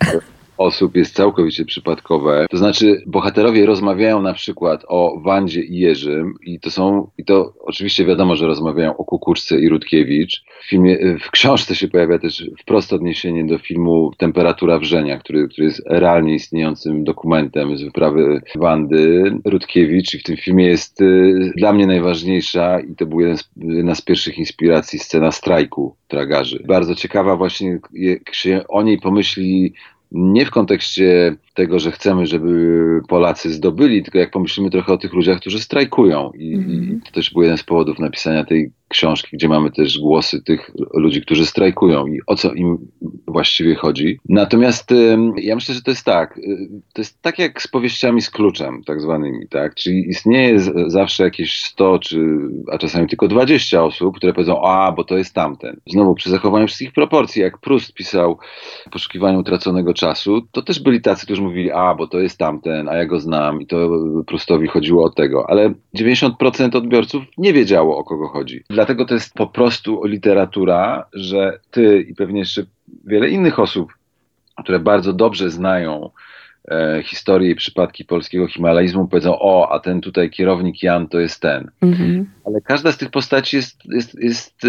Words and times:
osób 0.59 0.97
jest 0.97 1.15
całkowicie 1.15 1.65
przypadkowe. 1.65 2.47
To 2.51 2.57
znaczy, 2.57 3.03
bohaterowie 3.07 3.67
rozmawiają 3.67 4.23
na 4.23 4.33
przykład 4.33 4.85
o 4.89 5.21
Wandzie 5.21 5.63
i 5.63 5.79
Jerzym 5.79 6.35
i 6.43 6.61
to 6.61 6.71
są, 6.71 7.11
i 7.19 7.25
to 7.25 7.53
oczywiście 7.61 8.05
wiadomo, 8.05 8.37
że 8.37 8.47
rozmawiają 8.47 8.97
o 8.97 9.05
Kukuczce 9.05 9.61
i 9.61 9.69
Rutkiewicz. 9.69 10.45
W, 10.61 10.69
filmie, 10.69 11.19
w 11.21 11.31
książce 11.31 11.75
się 11.75 11.89
pojawia 11.89 12.19
też 12.19 12.51
wprost 12.61 12.93
odniesienie 12.93 13.47
do 13.47 13.59
filmu 13.59 14.11
Temperatura 14.19 14.79
wrzenia, 14.79 15.19
który, 15.19 15.49
który 15.49 15.67
jest 15.67 15.83
realnie 15.87 16.35
istniejącym 16.35 17.05
dokumentem 17.05 17.77
z 17.77 17.83
wyprawy 17.83 18.41
Wandy 18.57 19.33
Rutkiewicz 19.45 20.15
i 20.15 20.19
w 20.19 20.23
tym 20.23 20.37
filmie 20.37 20.67
jest 20.67 21.01
y, 21.01 21.53
dla 21.57 21.73
mnie 21.73 21.87
najważniejsza 21.87 22.81
i 22.81 22.95
to 22.95 23.07
był 23.07 23.21
jeden 23.21 23.37
z, 23.37 23.51
jedna 23.57 23.95
z 23.95 24.03
pierwszych 24.03 24.39
inspiracji 24.39 24.99
scena 24.99 25.33
strajku 25.33 25.97
tragarzy. 26.09 26.65
Bardzo 26.69 26.95
ciekawa 26.95 27.37
właśnie, 27.37 27.79
jak 27.93 28.35
się 28.35 28.65
o 28.69 28.83
niej 28.83 28.99
pomyśli 28.99 29.75
nie 30.13 30.47
w 30.47 30.51
kontekście 30.51 31.37
tego, 31.55 31.79
że 31.79 31.93
chcemy, 31.93 32.27
żeby 32.27 33.01
Polacy 33.09 33.51
zdobyli, 33.51 34.03
tylko 34.03 34.19
jak 34.19 34.31
pomyślimy 34.31 34.71
trochę 34.71 34.93
o 34.93 34.99
tych 34.99 35.13
ludziach, 35.13 35.41
którzy 35.41 35.61
strajkują. 35.61 36.31
I, 36.35 36.55
mm. 36.55 36.71
i 36.71 36.79
mhm. 36.79 37.01
to 37.01 37.13
też 37.13 37.33
był 37.33 37.43
jeden 37.43 37.59
z 37.59 37.63
powodów 37.63 37.99
napisania 37.99 38.45
tej 38.45 38.73
książki, 38.89 39.29
gdzie 39.33 39.49
mamy 39.49 39.71
też 39.71 39.99
głosy 39.99 40.43
tych 40.43 40.71
ludzi, 40.95 41.23
którzy 41.23 41.47
strajkują 41.47 42.07
i 42.07 42.21
o 42.27 42.37
co 42.37 42.55
im 42.55 42.79
właściwie 43.37 43.75
chodzi. 43.75 44.19
Natomiast 44.29 44.95
ja 45.37 45.55
myślę, 45.55 45.75
że 45.75 45.83
to 45.83 45.91
jest 45.91 46.05
tak, 46.05 46.39
y, 46.39 46.69
to 46.93 47.01
jest 47.01 47.23
tak 47.23 47.39
jak 47.39 47.63
z 47.63 47.69
powieściami 47.69 48.23
z 48.23 48.31
kluczem 48.31 48.83
tak 48.85 49.01
zwanymi, 49.01 49.49
tak? 49.49 49.75
Czyli 49.75 50.09
istnieje 50.09 50.61
zawsze 50.87 51.25
jakieś 51.25 51.63
100 51.63 51.99
czy, 51.99 52.39
a 52.73 52.79
czasami 52.79 53.09
tylko 53.09 53.29
20 53.29 53.85
osób, 53.85 54.17
które 54.17 54.33
powiedzą, 54.33 54.63
a, 54.63 54.93
bo 54.93 55.05
to 55.05 55.17
jest 55.19 55.35
tamten. 55.35 55.81
Znowu 55.87 56.15
przy 56.15 56.31
zachowaniu 56.31 56.67
wszystkich 56.67 56.93
proporcji, 56.93 57.43
jak 57.43 57.59
Proust 57.59 57.95
pisał 57.95 58.39
w 58.87 58.91
poszukiwaniu 58.91 59.39
utraconego 59.39 59.95
czasu, 59.95 60.43
to 60.53 60.63
też 60.63 60.81
byli 60.81 61.01
tacy, 61.01 61.27
którzy 61.27 61.43
mówili, 61.43 61.71
a, 61.71 61.95
bo 61.95 62.07
to 62.07 62.21
jest 62.21 62.39
tamten, 62.39 62.89
a 62.89 62.97
ja 62.97 63.07
go 63.07 63.21
znam 63.21 63.63
i 63.63 63.67
to 63.67 63.91
Prustowi 64.27 64.69
chodziło 64.69 65.05
o 65.05 65.11
tego, 65.11 65.51
ale 65.51 65.75
90% 65.97 66.77
odbiorców 66.77 67.25
nie 67.39 67.53
wiedziało, 67.53 67.99
o 67.99 68.05
kogo 68.05 68.29
chodzi. 68.29 68.65
Dlatego 68.71 69.05
to 69.05 69.15
jest 69.15 69.35
po 69.35 69.47
prostu 69.47 70.05
literatura, 70.05 71.07
że 71.13 71.59
ty 71.71 72.07
i 72.11 72.15
pewnie 72.15 72.39
jeszcze 72.39 72.67
wiele 73.05 73.29
innych 73.29 73.59
osób, 73.59 73.93
które 74.63 74.79
bardzo 74.79 75.13
dobrze 75.13 75.51
znają 75.51 76.11
e, 76.71 77.03
historię 77.05 77.51
i 77.51 77.55
przypadki 77.55 78.05
polskiego 78.05 78.49
himalajzmu, 78.49 79.09
powiedzą, 79.09 79.39
o, 79.39 79.73
a 79.73 79.81
ten 79.81 80.01
tutaj 80.01 80.31
kierownik 80.31 80.83
Jan 80.83 81.09
to 81.09 81.21
jest 81.21 81.41
ten. 81.41 81.71
Mhm 81.83 82.27
ale 82.47 82.61
każda 82.61 82.93
z 82.93 82.99
tych 82.99 83.11
postaci 83.11 83.57
jest, 83.57 83.85
jest, 83.85 84.23
jest, 84.23 84.63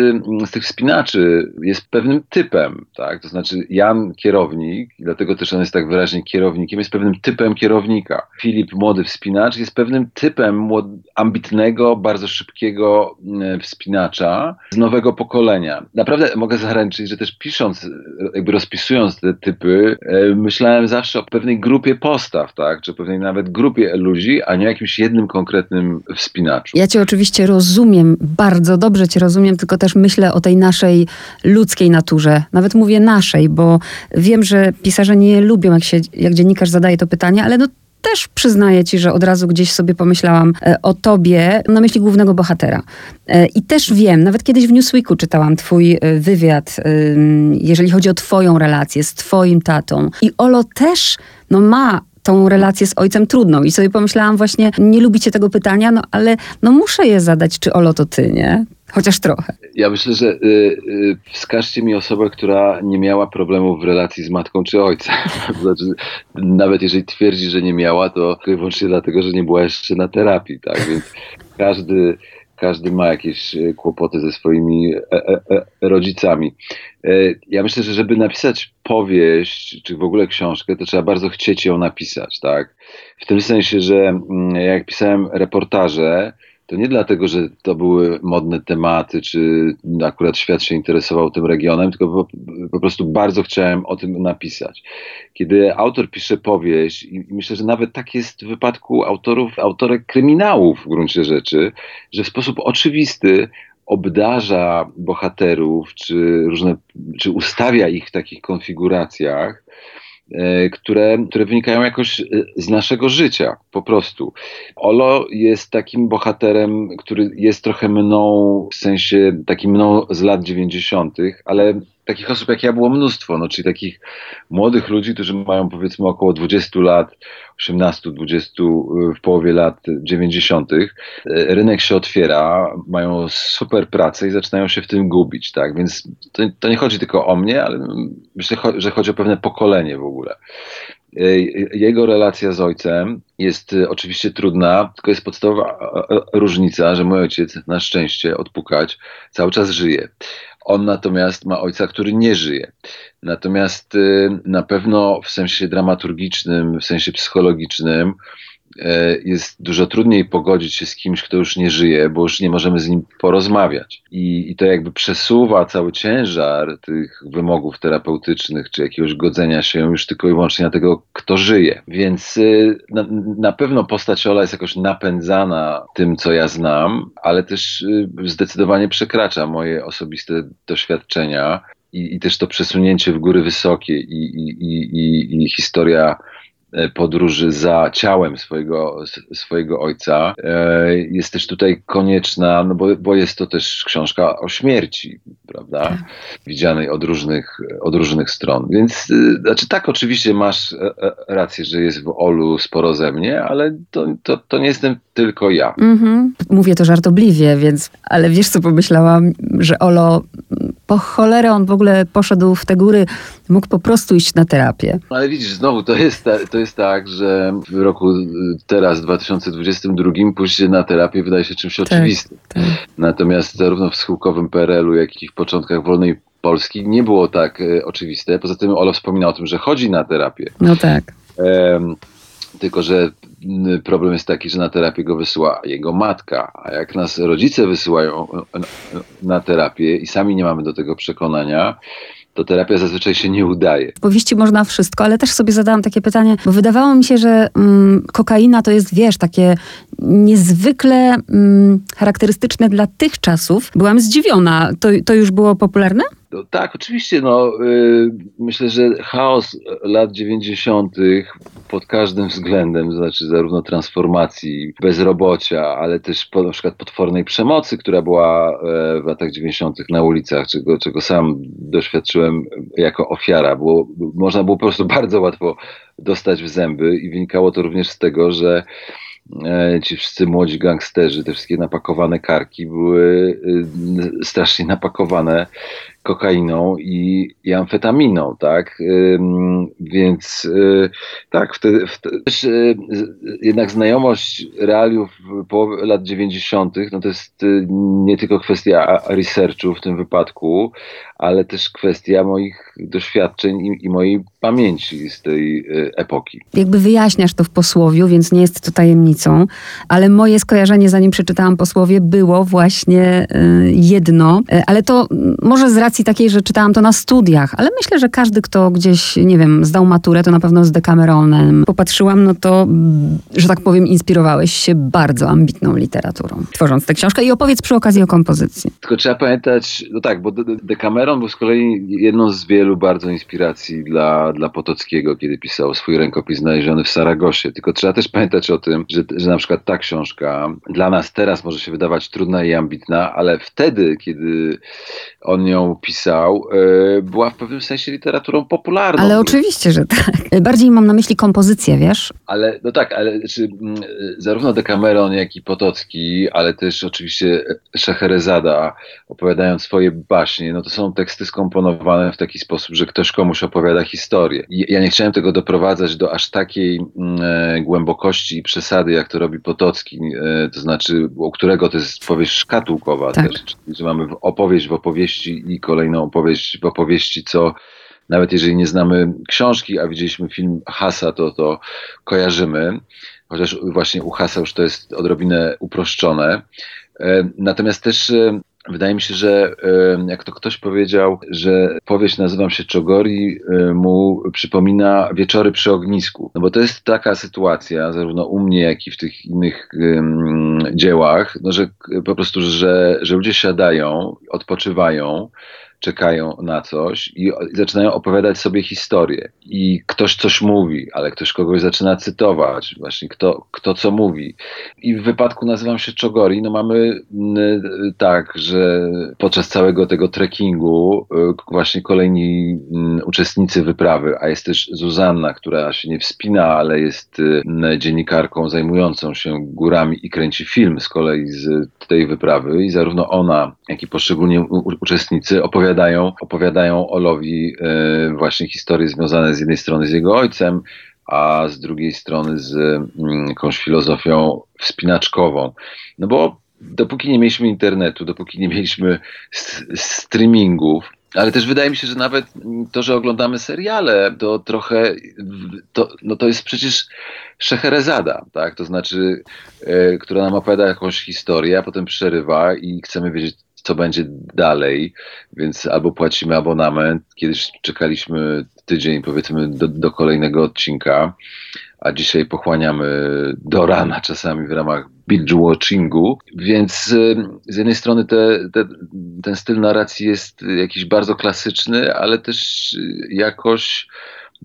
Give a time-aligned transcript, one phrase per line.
[0.46, 3.22] z tych wspinaczy jest pewnym typem, tak?
[3.22, 8.28] To znaczy Jan kierownik, dlatego też on jest tak wyraźnie kierownikiem, jest pewnym typem kierownika.
[8.42, 10.70] Filip, młody wspinacz, jest pewnym typem
[11.16, 13.18] ambitnego, bardzo szybkiego
[13.62, 15.86] wspinacza z nowego pokolenia.
[15.94, 17.90] Naprawdę mogę zaręczyć, że też pisząc,
[18.36, 22.82] jakby rozpisując te typy, e, myślałem zawsze o pewnej grupie postaw, tak?
[22.82, 26.78] Czy pewnej nawet grupie ludzi, a nie jakimś jednym konkretnym wspinaczu.
[26.78, 31.08] Ja cię oczywiście rozumiem rozumiem, bardzo dobrze cię rozumiem, tylko też myślę o tej naszej
[31.44, 32.44] ludzkiej naturze.
[32.54, 33.80] Nawet mówię naszej, bo
[34.16, 37.68] wiem, że pisarze nie lubią, jak, się, jak dziennikarz zadaje to pytanie, ale no
[38.02, 42.34] też przyznaję ci, że od razu gdzieś sobie pomyślałam e, o tobie na myśli głównego
[42.34, 42.82] bohatera.
[43.28, 46.76] E, I też wiem, nawet kiedyś w Newsweeku czytałam twój e, wywiad,
[47.52, 50.10] jeżeli chodzi o twoją relację z twoim tatą.
[50.22, 51.18] I Olo też
[51.52, 53.64] no, ma tą relację z ojcem trudną.
[53.64, 57.74] I sobie pomyślałam właśnie, nie lubicie tego pytania, no ale no muszę je zadać, czy
[57.74, 58.66] Olo to ty, nie?
[58.92, 59.54] Chociaż trochę.
[59.76, 60.38] Ja myślę, że y,
[60.88, 65.16] y, wskażcie mi osobę, która nie miała problemów w relacji z matką czy ojcem.
[65.62, 65.86] znaczy,
[66.36, 70.60] nawet jeżeli twierdzi, że nie miała, to wyłącznie dlatego, że nie była jeszcze na terapii,
[70.60, 70.80] tak?
[70.90, 71.04] Więc
[71.58, 72.18] każdy,
[72.58, 76.56] każdy ma jakieś e, kłopoty ze swoimi e, e, rodzicami.
[77.48, 81.78] Ja myślę, że żeby napisać powieść, czy w ogóle książkę, to trzeba bardzo chcieć ją
[81.78, 82.76] napisać, tak?
[83.20, 86.34] W tym sensie, że mm, jak pisałem reportaże,
[86.68, 91.92] to nie dlatego, że to były modne tematy, czy akurat świat się interesował tym regionem,
[91.92, 92.28] tylko po,
[92.72, 94.84] po prostu bardzo chciałem o tym napisać.
[95.34, 100.80] Kiedy autor pisze powieść, i myślę, że nawet tak jest w wypadku autorów, autorek kryminałów
[100.80, 101.72] w gruncie rzeczy,
[102.14, 103.50] że w sposób oczywisty
[103.86, 106.76] obdarza bohaterów, czy, różne,
[107.20, 109.64] czy ustawia ich w takich konfiguracjach,
[110.72, 114.34] które, które wynikają jakoś e, z naszego życia, po prostu.
[114.76, 121.18] Olo jest takim bohaterem, który jest trochę mną, w sensie takim mną z lat 90.,
[121.46, 124.00] ale takich osób jak ja było mnóstwo, no, czyli takich
[124.50, 127.16] młodych ludzi, którzy mają powiedzmy około 20 lat,
[127.70, 130.72] 18-20 w połowie lat 90.
[131.26, 135.76] Rynek się otwiera, mają super pracę i zaczynają się w tym gubić, tak?
[135.76, 137.88] Więc to, to nie chodzi tylko o mnie, ale
[138.36, 140.36] myślę, że chodzi o pewne pokolenie w ogóle.
[141.74, 145.80] Jego relacja z ojcem jest oczywiście trudna, tylko jest podstawowa
[146.34, 148.98] różnica, że mój ojciec na szczęście odpukać
[149.32, 150.10] cały czas żyje.
[150.68, 152.72] On natomiast ma ojca, który nie żyje.
[153.24, 158.14] Natomiast y, na pewno w sensie dramaturgicznym, w sensie psychologicznym,
[159.26, 162.80] jest dużo trudniej pogodzić się z kimś, kto już nie żyje, bo już nie możemy
[162.80, 164.04] z nim porozmawiać.
[164.12, 170.06] I, i to jakby przesuwa cały ciężar tych wymogów terapeutycznych, czy jakiegoś godzenia się już
[170.06, 171.82] tylko i wyłącznie na tego, kto żyje.
[171.88, 173.06] Więc y, na,
[173.38, 178.88] na pewno postać Ola jest jakoś napędzana tym, co ja znam, ale też y, zdecydowanie
[178.88, 180.34] przekracza moje osobiste
[180.68, 181.62] doświadczenia.
[181.94, 186.37] I, i też to przesunięcie w góry wysokie i, i, i, i historia E,
[186.94, 190.34] podróży za ciałem swojego, swojego ojca.
[190.44, 195.20] E, jest też tutaj konieczna, no bo, bo jest to też książka o śmierci,
[195.58, 195.98] prawda?
[196.48, 198.68] Widzianej od różnych, od różnych stron.
[198.70, 200.76] Więc e, znaczy tak, oczywiście masz
[201.28, 205.50] rację, że jest w Olu sporo ze mnie, ale to, to, to nie jestem tylko
[205.50, 205.74] ja.
[205.78, 206.34] Mhm.
[206.50, 210.24] Mówię to żartobliwie, więc, ale wiesz co pomyślałam, że Olo
[210.88, 213.06] po cholerę on w ogóle poszedł w te góry,
[213.50, 215.00] mógł po prostu iść na terapię.
[215.10, 218.26] Ale widzisz, znowu to jest, ta, to jest tak, że w roku y,
[218.68, 222.38] teraz, 2022, pójście na terapię wydaje się czymś tak, oczywistym.
[222.48, 222.64] Tak.
[222.98, 227.86] Natomiast zarówno w schyłkowym PRL-u, jak i w początkach wolnej Polski nie było tak e,
[227.86, 228.40] oczywiste.
[228.40, 230.46] Poza tym Olo wspomina o tym, że chodzi na terapię.
[230.62, 231.04] No tak.
[232.60, 233.12] tylko, że
[233.84, 238.28] problem jest taki, że na terapię go wysyła jego matka, a jak nas rodzice wysyłają
[238.32, 238.60] e,
[239.24, 241.78] na terapię i sami nie mamy do tego przekonania,
[242.38, 243.92] to terapia zazwyczaj się nie udaje.
[243.96, 247.50] W powieści można wszystko, ale też sobie zadałam takie pytanie, bo wydawało mi się, że
[247.56, 249.56] mm, kokaina to jest, wiesz, takie
[250.00, 253.72] niezwykle mm, charakterystyczne dla tych czasów.
[253.76, 254.72] Byłam zdziwiona.
[254.80, 256.04] To, to już było popularne?
[256.44, 257.22] Tak, oczywiście.
[257.22, 260.96] No, yy, myślę, że chaos lat 90.
[261.70, 268.02] pod każdym względem, znaczy zarówno transformacji, bezrobocia, ale też po, na przykład potwornej przemocy, która
[268.02, 269.78] była e, w latach 90.
[269.90, 272.46] na ulicach, czego, czego sam doświadczyłem
[272.78, 273.56] jako ofiara.
[273.56, 275.56] Było, można było po prostu bardzo łatwo
[276.00, 278.64] dostać w zęby i wynikało to również z tego, że
[279.46, 283.40] E, ci wszyscy młodzi gangsterzy, te wszystkie napakowane karki były
[284.22, 285.48] y, strasznie napakowane
[286.08, 288.78] kokainą i, i amfetaminą, tak?
[289.80, 290.90] Więc y,
[291.30, 292.78] tak, wtedy, wtedy też y,
[293.42, 295.10] jednak znajomość realiów
[295.50, 297.42] połowy lat 90., no to jest
[298.06, 300.72] nie tylko kwestia researchu w tym wypadku,
[301.16, 305.66] ale też kwestia moich doświadczeń i, i mojej pamięci z tej
[305.98, 306.42] epoki.
[306.54, 309.46] Jakby wyjaśniasz to w posłowiu, więc nie jest to tajemnicą,
[309.88, 313.28] ale moje skojarzenie, zanim przeczytałam posłowie, było właśnie
[313.66, 315.08] jedno, ale to
[315.42, 319.16] może z racji takiej, że czytałam to na studiach, ale myślę, że każdy, kto gdzieś,
[319.16, 321.64] nie wiem, zdał maturę, to na pewno z Decameronem.
[321.66, 322.68] Popatrzyłam, no to,
[323.36, 328.02] że tak powiem, inspirowałeś się bardzo ambitną literaturą, tworząc tę książkę i opowiedz przy okazji
[328.02, 328.72] o kompozycji.
[328.82, 330.32] Tylko trzeba pamiętać, no tak, bo
[330.64, 335.98] Decameron był z kolei jedną z wielu bardzo inspiracji dla, dla Potockiego, kiedy pisał swój
[335.98, 337.52] rękopis znaleziony w Saragosie.
[337.52, 341.44] Tylko trzeba też pamiętać o tym, że, że na przykład ta książka dla nas teraz
[341.44, 344.60] może się wydawać trudna i ambitna, ale wtedy, kiedy
[345.22, 346.48] on ją pisał,
[346.98, 349.04] e, była w pewnym sensie literaturą popularną.
[349.04, 350.42] Ale oczywiście, że tak.
[350.42, 352.14] Bardziej mam na myśli kompozycję, wiesz?
[352.26, 353.76] Ale, no tak, ale czy, mm,
[354.18, 357.44] zarówno Decameron, jak i Potocki, ale też oczywiście
[357.78, 358.76] Szeherezada
[359.08, 363.84] opowiadają swoje baśnie, no to są teksty skomponowane w taki sposób, że ktoś komuś opowiada
[363.84, 364.46] historię.
[364.50, 366.82] I ja nie chciałem tego doprowadzać do aż takiej
[367.22, 370.00] e, głębokości i przesady, jak to robi Potocki,
[370.46, 373.32] e, to znaczy, u którego to jest powieść szkatułkowa tak.
[373.32, 377.54] też, czyli że mamy opowieść w opowieści i kolejną opowieść w opowieści, co
[378.10, 381.60] nawet jeżeli nie znamy książki, a widzieliśmy film Hasa, to to
[382.04, 382.80] kojarzymy.
[383.30, 386.42] Chociaż właśnie u Hasa już to jest odrobinę uproszczone.
[387.00, 392.18] E, natomiast też e, Wydaje mi się, że e, jak to ktoś powiedział, że powieść
[392.18, 393.40] Nazywam się Czogori
[393.74, 396.32] mu przypomina wieczory przy ognisku.
[396.36, 400.60] No bo to jest taka sytuacja, zarówno u mnie, jak i w tych innych um,
[400.74, 401.70] dziełach, no że
[402.06, 405.30] po prostu, że, że ludzie siadają, odpoczywają,
[405.80, 409.32] czekają na coś i zaczynają opowiadać sobie historię.
[409.42, 414.36] I ktoś coś mówi, ale ktoś kogoś zaczyna cytować, właśnie kto, kto co mówi.
[414.82, 417.02] I w wypadku nazywam się Czogori, no mamy
[417.98, 422.60] tak, że podczas całego tego trekkingu y, właśnie kolejni
[423.06, 427.44] uczestnicy wyprawy, a jest też Zuzanna, która się nie wspina, ale jest y,
[427.78, 433.56] dziennikarką zajmującą się górami i kręci film z kolei z tej wyprawy i zarówno ona,
[433.70, 434.40] jak i poszczególni
[434.82, 440.62] uczestnicy opowiadają opowiadają, opowiadają Olowi e, właśnie historie związane z jednej strony z jego ojcem,
[441.06, 445.54] a z drugiej strony z mm, jakąś filozofią wspinaczkową.
[445.98, 449.00] No bo dopóki nie mieliśmy internetu, dopóki nie mieliśmy
[449.76, 452.26] streamingów, ale też wydaje mi się, że nawet
[452.72, 454.96] to, że oglądamy seriale, to trochę,
[455.74, 456.88] to, no to jest przecież
[457.40, 458.56] Szeherezada, tak?
[458.56, 459.24] To znaczy,
[459.62, 463.36] e, która nam opowiada jakąś historię, a potem przerywa i chcemy wiedzieć,
[463.68, 464.04] co będzie
[464.34, 464.94] dalej,
[465.34, 471.14] więc albo płacimy abonament, kiedyś czekaliśmy tydzień powiedzmy do, do kolejnego odcinka,
[471.80, 472.88] a dzisiaj pochłaniamy
[473.38, 476.86] do rana czasami w ramach binge-watchingu, więc
[477.48, 478.68] z jednej strony te, te,
[479.24, 482.76] ten styl narracji jest jakiś bardzo klasyczny, ale też
[483.10, 483.88] jakoś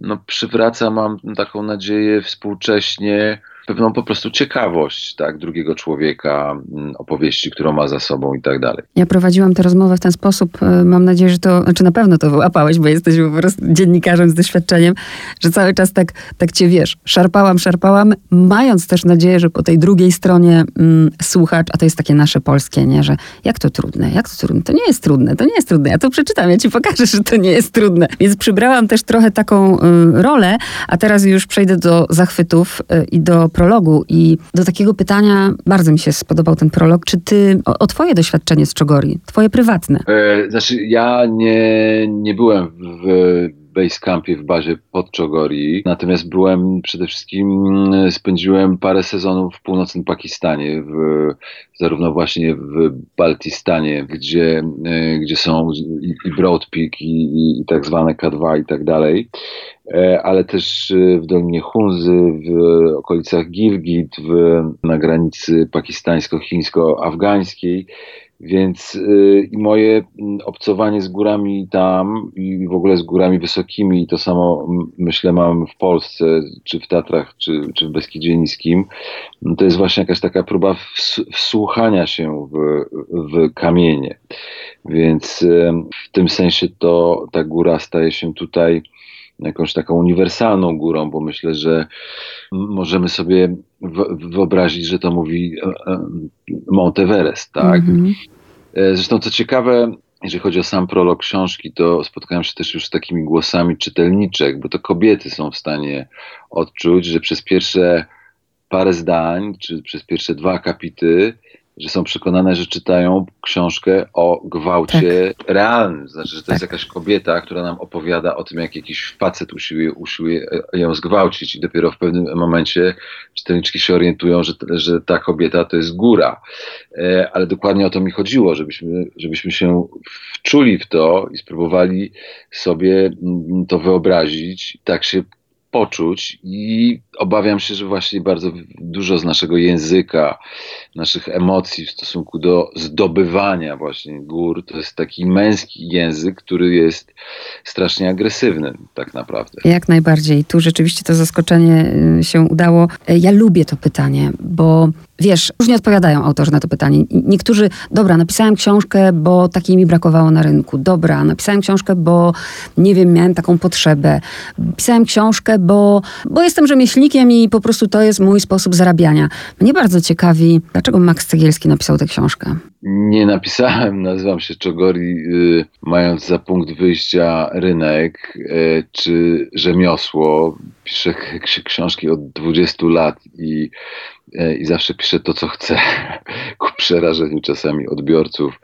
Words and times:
no, 0.00 0.16
przywraca, 0.26 0.90
mam 0.90 1.18
taką 1.37 1.62
nadzieję, 1.62 2.22
współcześnie 2.22 3.40
pewną 3.66 3.92
po 3.92 4.03
prostu 4.03 4.31
ciekawość 4.31 5.14
tak, 5.14 5.38
drugiego 5.38 5.75
człowieka, 5.75 6.59
mm, 6.72 6.96
opowieści, 6.96 7.51
którą 7.51 7.72
ma 7.72 7.88
za 7.88 8.01
sobą 8.01 8.35
i 8.35 8.42
tak 8.42 8.61
dalej. 8.61 8.83
Ja 8.96 9.07
prowadziłam 9.07 9.55
tę 9.55 9.62
rozmowę 9.62 9.96
w 9.96 10.01
ten 10.01 10.12
sposób, 10.12 10.62
e, 10.62 10.85
mam 10.85 11.05
nadzieję, 11.05 11.31
że 11.31 11.38
to, 11.38 11.62
znaczy 11.62 11.85
na 11.85 11.92
pewno 11.92 12.18
to 12.18 12.31
wyłapałeś, 12.31 12.79
bo 12.79 12.88
jesteś 12.88 13.14
po 13.35 13.40
prostu 13.40 13.62
dziennikarzem 13.68 14.31
z 14.31 14.35
doświadczeniem, 14.35 14.94
że 15.40 15.51
cały 15.51 15.75
czas 15.75 15.92
tak, 15.92 16.12
tak 16.38 16.53
cię 16.53 16.68
wiesz, 16.68 16.96
szarpałam, 17.05 17.59
szarpałam, 17.59 18.14
mając 18.31 18.87
też 18.87 19.05
nadzieję, 19.05 19.40
że 19.40 19.51
po 19.51 19.62
tej 19.62 19.79
drugiej 19.79 20.12
stronie 20.12 20.64
mm, 20.79 21.11
słuchacz, 21.22 21.66
a 21.75 21.77
to 21.77 21.85
jest 21.87 21.96
takie 21.96 22.14
nasze 22.14 22.40
polskie, 22.40 22.87
nie, 22.87 23.03
że 23.03 23.16
jak 23.44 23.59
to 23.59 23.70
trudne, 23.70 24.11
jak 24.11 24.29
to 24.29 24.37
trudne, 24.37 24.62
to 24.62 24.72
nie 24.72 24.87
jest 24.87 25.03
trudne, 25.03 25.37
to 25.37 25.44
nie 25.44 25.55
jest 25.55 25.68
trudne, 25.68 25.90
ja 25.90 25.98
to 25.98 26.11
przeczytam, 26.11 26.51
ja 26.51 26.59
ci 26.59 26.70
pokażę, 26.70 27.07
że 27.07 27.20
to 27.20 27.37
nie 27.37 27.51
jest 27.51 27.72
trudne. 27.72 28.09
Więc 28.20 28.37
przybrałam 28.37 28.88
też 28.88 29.03
trochę 29.03 29.31
taką 29.31 29.79
y, 29.79 30.22
rolę, 30.22 30.57
a 30.88 30.96
teraz 30.96 31.25
już 31.25 31.46
przejdę 31.46 31.77
do 31.77 32.07
zachwytów 32.11 32.81
y, 32.81 33.05
i 33.05 33.20
do 33.20 33.48
prologu 33.52 34.04
i 34.08 34.38
do 34.54 34.64
takiego 34.64 34.94
pytania, 34.94 35.50
bardzo 35.66 35.92
mi 35.92 35.98
się 35.98 36.12
spodobał 36.12 36.56
ten 36.56 36.70
prolog, 36.70 37.04
czy 37.04 37.20
ty, 37.20 37.60
o, 37.64 37.78
o 37.78 37.86
twoje 37.86 38.14
doświadczenie 38.14 38.66
z 38.66 38.74
Czogori, 38.74 39.20
twoje 39.26 39.50
prywatne. 39.50 40.00
E, 40.08 40.50
znaczy 40.50 40.76
ja 40.76 41.26
nie, 41.26 42.06
nie 42.08 42.34
byłem 42.34 42.72
w 43.04 43.62
Basecampie 43.72 44.37
w 44.37 44.44
bazie 44.44 44.78
pod 44.92 45.11
Czogori. 45.11 45.82
Natomiast 45.85 46.28
byłem 46.28 46.82
przede 46.82 47.06
wszystkim, 47.06 47.74
spędziłem 48.11 48.78
parę 48.78 49.02
sezonów 49.02 49.56
w 49.56 49.62
północnym 49.62 50.04
Pakistanie, 50.04 50.82
w, 50.82 50.92
zarówno 51.78 52.12
właśnie 52.12 52.54
w 52.54 52.90
Baltistanie, 53.16 54.04
gdzie, 54.04 54.62
e, 54.85 55.18
gdzie 55.18 55.37
są 55.37 55.70
i, 55.72 56.14
i 56.24 56.30
Broad 56.30 56.66
Peak 56.66 57.00
i, 57.00 57.22
i, 57.22 57.61
i 57.61 57.64
tak 57.64 57.87
zwane 57.87 58.14
K2 58.14 58.61
i 58.61 58.64
tak 58.64 58.85
dalej. 58.85 59.28
E, 59.94 60.22
ale 60.22 60.44
też 60.44 60.90
e, 60.90 61.18
w 61.18 61.26
Dolinie 61.26 61.61
Hunzy, 61.61 62.16
w 62.46 62.50
okolicach 62.96 63.50
Gilgit, 63.50 64.16
w, 64.18 64.62
na 64.82 64.98
granicy 64.98 65.68
pakistańsko-chińsko-afgańskiej. 65.72 67.87
Więc 68.42 68.94
y, 68.94 69.48
i 69.52 69.59
moje 69.59 70.05
mm, 70.18 70.38
obcowanie 70.44 71.00
z 71.00 71.09
górami 71.09 71.68
tam 71.70 72.33
i 72.37 72.68
w 72.68 72.72
ogóle 72.72 72.96
z 72.96 73.02
górami 73.02 73.38
wysokimi, 73.38 74.07
to 74.07 74.18
samo 74.18 74.68
myślę 74.98 75.33
mam 75.33 75.66
w 75.66 75.76
Polsce, 75.76 76.24
czy 76.64 76.81
w 76.81 76.88
Tatrach, 76.88 77.35
czy, 77.37 77.61
czy 77.74 77.88
w 77.88 77.92
Beskidzie 77.92 78.37
Niskim, 78.37 78.85
to 79.59 79.64
jest 79.64 79.76
właśnie 79.76 80.00
jakaś 80.00 80.20
taka 80.20 80.42
próba 80.42 80.76
wsłuchania 81.33 82.07
się 82.07 82.48
w, 82.52 82.85
w 83.12 83.55
kamienie. 83.55 84.18
Więc 84.85 85.46
w 86.05 86.12
tym 86.12 86.28
sensie 86.28 86.68
to 86.78 87.24
ta 87.33 87.44
góra 87.44 87.78
staje 87.78 88.12
się 88.12 88.35
tutaj 88.35 88.83
jakąś 89.44 89.72
taką 89.72 89.94
uniwersalną 89.94 90.78
górą, 90.78 91.11
bo 91.11 91.20
myślę, 91.20 91.55
że 91.55 91.87
możemy 92.52 93.09
sobie 93.09 93.57
wyobrazić, 94.11 94.87
że 94.87 94.98
to 94.98 95.11
mówi 95.11 95.57
e, 95.62 95.92
e, 95.92 96.07
Monteverest, 96.70 97.52
tak? 97.52 97.83
Mm 97.83 98.05
-hmm. 98.05 98.14
Zresztą 98.74 99.18
co 99.18 99.31
ciekawe, 99.31 99.92
jeżeli 100.22 100.40
chodzi 100.40 100.59
o 100.59 100.62
sam 100.62 100.87
prolog 100.87 101.20
książki, 101.20 101.72
to 101.72 102.05
spotkałem 102.05 102.44
się 102.44 102.52
też 102.55 102.74
już 102.74 102.87
z 102.87 102.90
takimi 102.90 103.24
głosami 103.24 103.76
czytelniczek, 103.76 104.61
bo 104.61 104.68
to 104.68 104.78
kobiety 104.78 105.31
są 105.31 105.50
w 105.50 105.57
stanie 105.57 106.09
odczuć, 106.50 107.07
że 107.07 107.20
przez 107.20 107.42
pierwsze 107.42 108.05
parę 108.68 108.92
zdań, 108.92 109.55
czy 109.59 109.83
przez 109.83 110.05
pierwsze 110.05 110.35
dwa 110.35 110.52
akapity 110.52 111.38
że 111.76 111.88
są 111.88 112.04
przekonane, 112.04 112.56
że 112.56 112.66
czytają 112.66 113.26
książkę 113.40 114.06
o 114.12 114.42
gwałcie 114.44 115.35
tak. 115.38 115.48
realnym. 115.48 116.08
Znaczy, 116.08 116.37
że 116.37 116.42
to 116.42 116.46
tak. 116.46 116.52
jest 116.52 116.62
jakaś 116.62 116.87
kobieta, 116.87 117.40
która 117.40 117.62
nam 117.62 117.80
opowiada 117.80 118.37
o 118.37 118.44
tym, 118.44 118.58
jak 118.58 118.76
jakiś 118.76 119.16
facet 119.18 119.52
usiłuje, 119.52 119.92
usiłuje 119.92 120.46
ją 120.72 120.94
zgwałcić 120.94 121.56
i 121.56 121.61
dopiero 121.61 121.90
w 121.90 121.98
pewnym 121.98 122.38
momencie 122.38 122.94
czytelniczki 123.35 123.78
się 123.78 123.94
orientują, 123.94 124.42
że, 124.42 124.52
że 124.70 125.00
ta 125.00 125.18
kobieta 125.18 125.64
to 125.64 125.76
jest 125.76 125.96
góra. 125.96 126.40
E, 126.98 127.30
ale 127.32 127.46
dokładnie 127.46 127.87
o 127.87 127.90
to 127.90 128.00
mi 128.00 128.11
chodziło, 128.11 128.54
żebyśmy, 128.54 129.06
żebyśmy 129.16 129.52
się 129.52 129.88
wczuli 130.35 130.78
w 130.78 130.87
to 130.87 131.28
i 131.32 131.38
spróbowali 131.38 132.12
sobie 132.50 133.11
to 133.68 133.78
wyobrazić, 133.78 134.78
tak 134.85 135.04
się 135.04 135.22
poczuć 135.72 136.38
i 136.42 137.00
obawiam 137.18 137.61
się, 137.61 137.75
że 137.75 137.87
właśnie 137.87 138.20
bardzo 138.20 138.53
dużo 138.81 139.18
z 139.18 139.25
naszego 139.25 139.57
języka, 139.57 140.38
naszych 140.94 141.29
emocji 141.29 141.87
w 141.87 141.90
stosunku 141.90 142.38
do 142.38 142.70
zdobywania 142.77 143.77
właśnie 143.77 144.20
gór, 144.20 144.64
to 144.66 144.77
jest 144.77 144.96
taki 144.96 145.27
męski 145.27 145.88
język, 145.88 146.37
który 146.37 146.75
jest 146.75 147.14
strasznie 147.64 148.09
agresywny 148.09 148.75
tak 148.94 149.14
naprawdę. 149.14 149.53
Jak 149.64 149.88
najbardziej. 149.88 150.44
Tu 150.44 150.61
rzeczywiście 150.61 151.05
to 151.05 151.14
zaskoczenie 151.14 151.94
y, 152.20 152.25
się 152.25 152.40
udało. 152.40 152.88
Ja 153.09 153.31
lubię 153.31 153.64
to 153.64 153.77
pytanie, 153.77 154.31
bo 154.40 154.88
wiesz, 155.18 155.53
różnie 155.59 155.75
odpowiadają 155.75 156.25
autorzy 156.25 156.53
na 156.53 156.61
to 156.61 156.68
pytanie. 156.68 157.05
Niektórzy, 157.11 157.70
dobra, 157.90 158.16
napisałem 158.16 158.57
książkę, 158.57 159.12
bo 159.12 159.48
takiej 159.48 159.77
mi 159.77 159.87
brakowało 159.87 160.31
na 160.31 160.42
rynku. 160.42 160.79
Dobra, 160.79 161.25
napisałem 161.25 161.61
książkę, 161.61 161.96
bo 161.96 162.33
nie 162.77 162.94
wiem, 162.94 163.12
miałem 163.12 163.35
taką 163.35 163.59
potrzebę. 163.59 164.20
Pisałem 164.77 165.05
książkę, 165.05 165.59
bo, 165.59 166.03
bo 166.31 166.42
jestem 166.42 166.66
rzemieślnikiem 166.66 167.01
i 167.06 167.48
po 167.48 167.60
prostu 167.60 167.88
to 167.88 168.02
jest 168.02 168.20
mój 168.20 168.40
sposób 168.40 168.74
zarabiania. 168.74 169.28
Mnie 169.60 169.72
bardzo 169.72 170.00
ciekawi, 170.00 170.60
dlaczego 170.72 170.98
Max 170.98 171.26
Cegielski 171.26 171.68
napisał 171.68 171.98
tę 171.98 172.06
książkę? 172.06 172.56
Nie 172.82 173.26
napisałem, 173.26 174.02
nazywam 174.12 174.40
się 174.40 174.54
Czogori, 174.54 175.16
y, 175.16 175.64
mając 175.82 176.26
za 176.26 176.38
punkt 176.38 176.72
wyjścia 176.72 177.50
rynek 177.52 178.36
y, 178.36 178.84
czy 178.92 179.48
rzemiosło. 179.52 180.58
Piszę 180.84 181.14
książki 181.64 182.10
od 182.10 182.28
20 182.28 182.86
lat 182.86 183.20
i, 183.38 183.70
y, 184.34 184.54
i 184.54 184.64
zawsze 184.64 184.94
piszę 184.94 185.20
to, 185.20 185.34
co 185.34 185.48
chcę, 185.48 185.78
ku 186.58 186.66
przerażeniu 186.76 187.40
czasami 187.40 187.88
odbiorców 187.88 188.60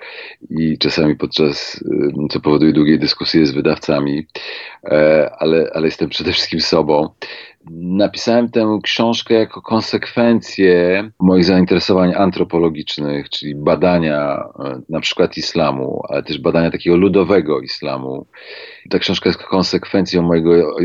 i 0.50 0.78
czasami 0.78 1.16
podczas, 1.16 1.84
co 2.30 2.40
powoduje 2.40 2.72
długiej 2.72 2.98
dyskusje 2.98 3.46
z 3.46 3.50
wydawcami, 3.50 4.26
ale, 5.38 5.70
ale 5.74 5.86
jestem 5.86 6.08
przede 6.08 6.32
wszystkim 6.32 6.60
sobą. 6.60 7.08
Napisałem 7.70 8.50
tę 8.50 8.78
książkę 8.82 9.34
jako 9.34 9.62
konsekwencję 9.62 11.10
moich 11.20 11.44
zainteresowań 11.44 12.14
antropologicznych, 12.14 13.30
czyli 13.30 13.54
badania 13.54 14.44
e, 14.58 14.80
na 14.88 15.00
przykład 15.00 15.36
islamu, 15.36 16.02
ale 16.08 16.22
też 16.22 16.38
badania 16.38 16.70
takiego 16.70 16.96
ludowego 16.96 17.60
islamu. 17.60 18.26
Ta 18.90 18.98
książka 18.98 19.28
jest 19.28 19.42
konsekwencją 19.42 20.22
mojego 20.22 20.76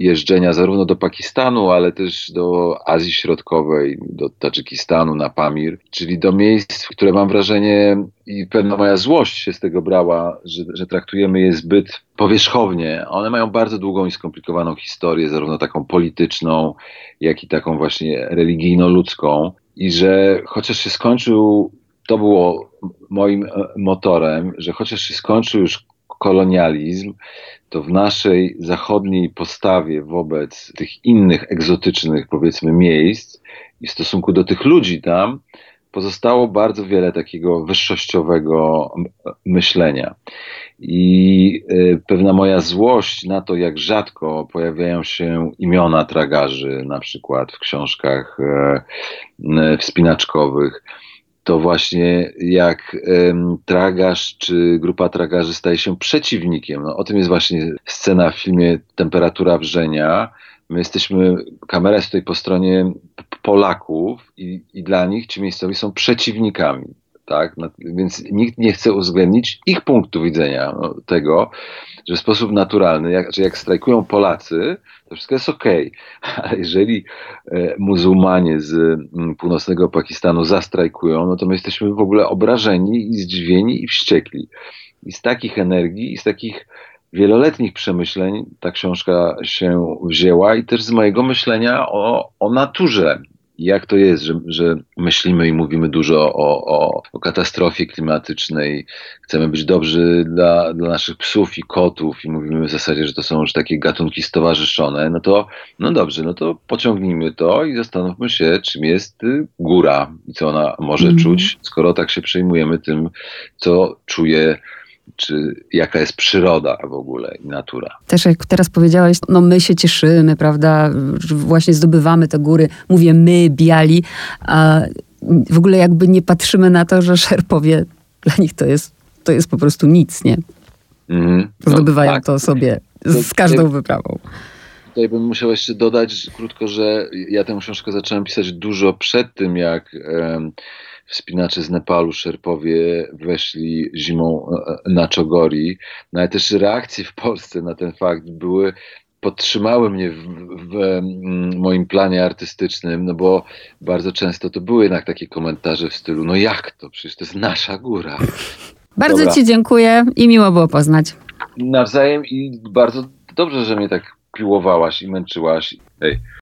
jeżdżenia 0.00 0.52
zarówno 0.52 0.84
do 0.84 0.96
Pakistanu, 0.96 1.70
ale 1.70 1.92
też 1.92 2.30
do 2.30 2.76
Azji 2.88 3.12
Środkowej, 3.12 3.98
do 4.08 4.28
Tadżykistanu, 4.28 5.14
na 5.14 5.30
Pamir, 5.30 5.78
czyli 5.90 6.18
do 6.18 6.32
miejsc, 6.32 6.88
które 6.88 7.12
mam 7.12 7.28
wrażenie 7.28 7.96
i 8.26 8.46
pewna 8.46 8.76
moja 8.76 8.96
złość 8.96 9.38
się 9.38 9.52
z 9.52 9.60
tego 9.60 9.82
brała, 9.82 10.38
że, 10.44 10.64
że 10.74 10.86
traktujemy 10.86 11.40
je 11.40 11.52
zbyt 11.52 12.00
powierzchownie. 12.22 13.04
One 13.08 13.30
mają 13.30 13.50
bardzo 13.50 13.78
długą 13.78 14.06
i 14.06 14.10
skomplikowaną 14.10 14.74
historię, 14.74 15.28
zarówno 15.28 15.58
taką 15.58 15.84
polityczną, 15.84 16.74
jak 17.20 17.44
i 17.44 17.48
taką 17.48 17.76
właśnie 17.76 18.26
religijno-ludzką. 18.30 19.52
I 19.76 19.92
że 19.92 20.42
chociaż 20.46 20.78
się 20.78 20.90
skończył, 20.90 21.70
to 22.08 22.18
było 22.18 22.70
moim 23.10 23.44
e, 23.44 23.48
motorem, 23.76 24.52
że 24.58 24.72
chociaż 24.72 25.00
się 25.00 25.14
skończył 25.14 25.60
już 25.60 25.84
kolonializm, 26.06 27.14
to 27.68 27.82
w 27.82 27.90
naszej 27.90 28.56
zachodniej 28.58 29.30
postawie 29.30 30.02
wobec 30.02 30.72
tych 30.76 31.04
innych 31.04 31.44
egzotycznych, 31.52 32.26
powiedzmy, 32.30 32.72
miejsc 32.72 33.40
i 33.80 33.86
w 33.86 33.90
stosunku 33.90 34.32
do 34.32 34.44
tych 34.44 34.64
ludzi 34.64 35.00
tam, 35.00 35.40
pozostało 35.92 36.48
bardzo 36.48 36.86
wiele 36.86 37.12
takiego 37.12 37.64
wyższościowego 37.64 38.90
myślenia. 39.46 40.14
I 40.78 41.62
y, 41.70 42.02
pewna 42.06 42.32
moja 42.32 42.60
złość 42.60 43.24
na 43.24 43.40
to, 43.40 43.54
jak 43.54 43.78
rzadko 43.78 44.48
pojawiają 44.52 45.02
się 45.02 45.52
imiona 45.58 46.04
tragarzy, 46.04 46.82
na 46.86 47.00
przykład 47.00 47.52
w 47.52 47.58
książkach 47.58 48.38
e, 48.40 49.78
wspinaczkowych, 49.78 50.82
to 51.44 51.58
właśnie 51.58 52.32
jak 52.38 52.96
tragarz 53.64 54.36
czy 54.38 54.78
grupa 54.78 55.08
tragarzy 55.08 55.54
staje 55.54 55.78
się 55.78 55.96
przeciwnikiem. 55.96 56.82
No, 56.82 56.96
o 56.96 57.04
tym 57.04 57.16
jest 57.16 57.28
właśnie 57.28 57.72
scena 57.84 58.30
w 58.30 58.38
filmie 58.38 58.78
Temperatura 58.94 59.58
wrzenia. 59.58 60.32
My 60.72 60.78
jesteśmy, 60.78 61.36
kamera 61.68 61.96
jest 61.96 62.06
tutaj 62.06 62.22
po 62.22 62.34
stronie 62.34 62.92
Polaków 63.42 64.32
i, 64.36 64.60
i 64.74 64.82
dla 64.82 65.06
nich 65.06 65.26
ci 65.26 65.42
miejscowi 65.42 65.74
są 65.74 65.92
przeciwnikami. 65.92 66.94
Tak? 67.24 67.56
No, 67.56 67.70
więc 67.78 68.24
nikt 68.32 68.58
nie 68.58 68.72
chce 68.72 68.92
uwzględnić 68.92 69.60
ich 69.66 69.80
punktu 69.80 70.22
widzenia 70.22 70.74
no, 70.80 70.94
tego, 71.06 71.50
że 72.08 72.16
w 72.16 72.18
sposób 72.18 72.52
naturalny, 72.52 73.10
jak, 73.10 73.34
że 73.34 73.42
jak 73.42 73.58
strajkują 73.58 74.04
Polacy, 74.04 74.76
to 75.08 75.14
wszystko 75.14 75.34
jest 75.34 75.48
ok, 75.48 75.64
ale 76.42 76.58
jeżeli 76.58 77.04
e, 77.52 77.74
muzułmanie 77.78 78.60
z 78.60 78.74
m, 78.74 79.08
mm, 79.16 79.34
północnego 79.34 79.88
Pakistanu 79.88 80.44
zastrajkują, 80.44 81.26
no 81.26 81.36
to 81.36 81.46
my 81.46 81.54
jesteśmy 81.54 81.94
w 81.94 82.00
ogóle 82.00 82.28
obrażeni 82.28 83.08
i 83.08 83.14
zdziwieni 83.14 83.84
i 83.84 83.88
wściekli. 83.88 84.48
I 85.06 85.12
z 85.12 85.20
takich 85.20 85.58
energii, 85.58 86.12
i 86.12 86.18
z 86.18 86.24
takich 86.24 86.66
wieloletnich 87.12 87.72
przemyśleń 87.72 88.44
ta 88.60 88.70
książka 88.70 89.36
się 89.42 89.96
wzięła 90.04 90.54
i 90.54 90.64
też 90.64 90.82
z 90.82 90.90
mojego 90.90 91.22
myślenia 91.22 91.86
o, 91.88 92.32
o 92.40 92.52
naturze. 92.52 93.22
Jak 93.58 93.86
to 93.86 93.96
jest, 93.96 94.22
że, 94.22 94.40
że 94.46 94.76
myślimy 94.96 95.48
i 95.48 95.52
mówimy 95.52 95.88
dużo 95.88 96.32
o, 96.34 96.64
o, 96.66 97.02
o, 97.12 97.20
katastrofie 97.20 97.86
klimatycznej, 97.86 98.86
chcemy 99.22 99.48
być 99.48 99.64
dobrzy 99.64 100.24
dla, 100.28 100.74
dla 100.74 100.88
naszych 100.88 101.16
psów 101.16 101.58
i 101.58 101.62
kotów 101.62 102.24
i 102.24 102.30
mówimy 102.30 102.66
w 102.66 102.70
zasadzie, 102.70 103.06
że 103.06 103.12
to 103.12 103.22
są 103.22 103.40
już 103.40 103.52
takie 103.52 103.78
gatunki 103.78 104.22
stowarzyszone, 104.22 105.10
no 105.10 105.20
to 105.20 105.46
no 105.78 105.92
dobrze, 105.92 106.22
no 106.22 106.34
to 106.34 106.58
pociągnijmy 106.66 107.32
to 107.32 107.64
i 107.64 107.76
zastanówmy 107.76 108.30
się, 108.30 108.58
czym 108.62 108.84
jest 108.84 109.24
y, 109.24 109.46
góra 109.58 110.12
i 110.26 110.32
co 110.32 110.48
ona 110.48 110.76
może 110.78 111.06
mm. 111.06 111.18
czuć, 111.18 111.58
skoro 111.62 111.92
tak 111.92 112.10
się 112.10 112.22
przejmujemy 112.22 112.78
tym, 112.78 113.10
co 113.56 113.96
czuje 114.06 114.58
czy 115.16 115.64
jaka 115.72 116.00
jest 116.00 116.12
przyroda 116.12 116.76
w 116.88 116.92
ogóle 116.92 117.34
i 117.44 117.48
natura. 117.48 117.96
Też 118.06 118.24
jak 118.24 118.46
teraz 118.46 118.70
powiedziałeś, 118.70 119.18
no 119.28 119.40
my 119.40 119.60
się 119.60 119.74
cieszymy, 119.74 120.36
prawda, 120.36 120.90
właśnie 121.30 121.74
zdobywamy 121.74 122.28
te 122.28 122.38
góry, 122.38 122.68
mówię 122.88 123.14
my, 123.14 123.50
biali, 123.50 124.04
a 124.40 124.80
w 125.50 125.58
ogóle 125.58 125.78
jakby 125.78 126.08
nie 126.08 126.22
patrzymy 126.22 126.70
na 126.70 126.84
to, 126.84 127.02
że 127.02 127.16
Szerpowie, 127.16 127.84
dla 128.20 128.34
nich 128.38 128.54
to 128.54 128.64
jest, 128.64 128.94
to 129.24 129.32
jest 129.32 129.50
po 129.50 129.56
prostu 129.56 129.86
nic, 129.86 130.24
nie? 130.24 130.36
Mm, 131.08 131.48
no, 131.66 131.72
Zdobywają 131.72 132.12
tak. 132.12 132.24
to 132.24 132.38
sobie 132.38 132.80
z 133.04 133.34
każdą 133.34 133.68
wyprawą. 133.68 134.18
Tutaj 134.88 135.08
bym 135.08 135.22
musiał 135.22 135.50
jeszcze 135.50 135.74
dodać 135.74 136.30
krótko, 136.36 136.68
że 136.68 137.08
ja 137.28 137.44
tę 137.44 137.56
książkę 137.60 137.92
zacząłem 137.92 138.24
pisać 138.24 138.52
dużo 138.52 138.92
przed 138.92 139.34
tym, 139.34 139.56
jak 139.56 139.96
wspinacze 141.12 141.62
z 141.62 141.70
Nepalu, 141.70 142.12
Szerpowie 142.12 143.08
weszli 143.12 143.90
zimą 143.94 144.46
e, 144.50 144.72
e, 144.72 144.92
na 144.92 145.08
Czogori. 145.08 145.78
No 146.12 146.20
ale 146.20 146.28
też 146.28 146.50
reakcje 146.50 147.04
w 147.04 147.14
Polsce 147.14 147.62
na 147.62 147.74
ten 147.74 147.92
fakt 147.92 148.30
były 148.30 148.72
podtrzymały 149.20 149.90
mnie 149.90 150.10
w, 150.10 150.24
w, 150.68 150.74
mm, 150.74 151.58
moim 151.58 151.86
planie 151.86 152.24
artystycznym, 152.24 153.04
no 153.04 153.14
bo 153.14 153.44
bardzo 153.80 154.12
często 154.12 154.50
to 154.50 154.60
były 154.60 154.82
jednak 154.82 155.04
takie 155.04 155.26
komentarze 155.26 155.88
w 155.90 155.94
stylu, 155.94 156.24
no 156.24 156.36
jak 156.36 156.70
to, 156.70 156.90
przecież 156.90 157.16
to 157.16 157.24
jest 157.24 157.34
nasza 157.34 157.78
góra. 157.78 158.18
Bardzo 158.96 159.18
Dobra. 159.18 159.32
Ci 159.32 159.44
dziękuję 159.44 160.04
i 160.16 160.28
miło 160.28 160.52
było 160.52 160.68
poznać. 160.68 161.16
Nawzajem 161.56 162.24
i 162.24 162.60
bardzo 162.70 163.04
dobrze, 163.36 163.64
że 163.64 163.76
mnie 163.76 163.88
tak 163.88 164.16
piłowałaś 164.36 165.02
i 165.02 165.10
męczyłaś. 165.10 165.76
Hej. 166.00 166.18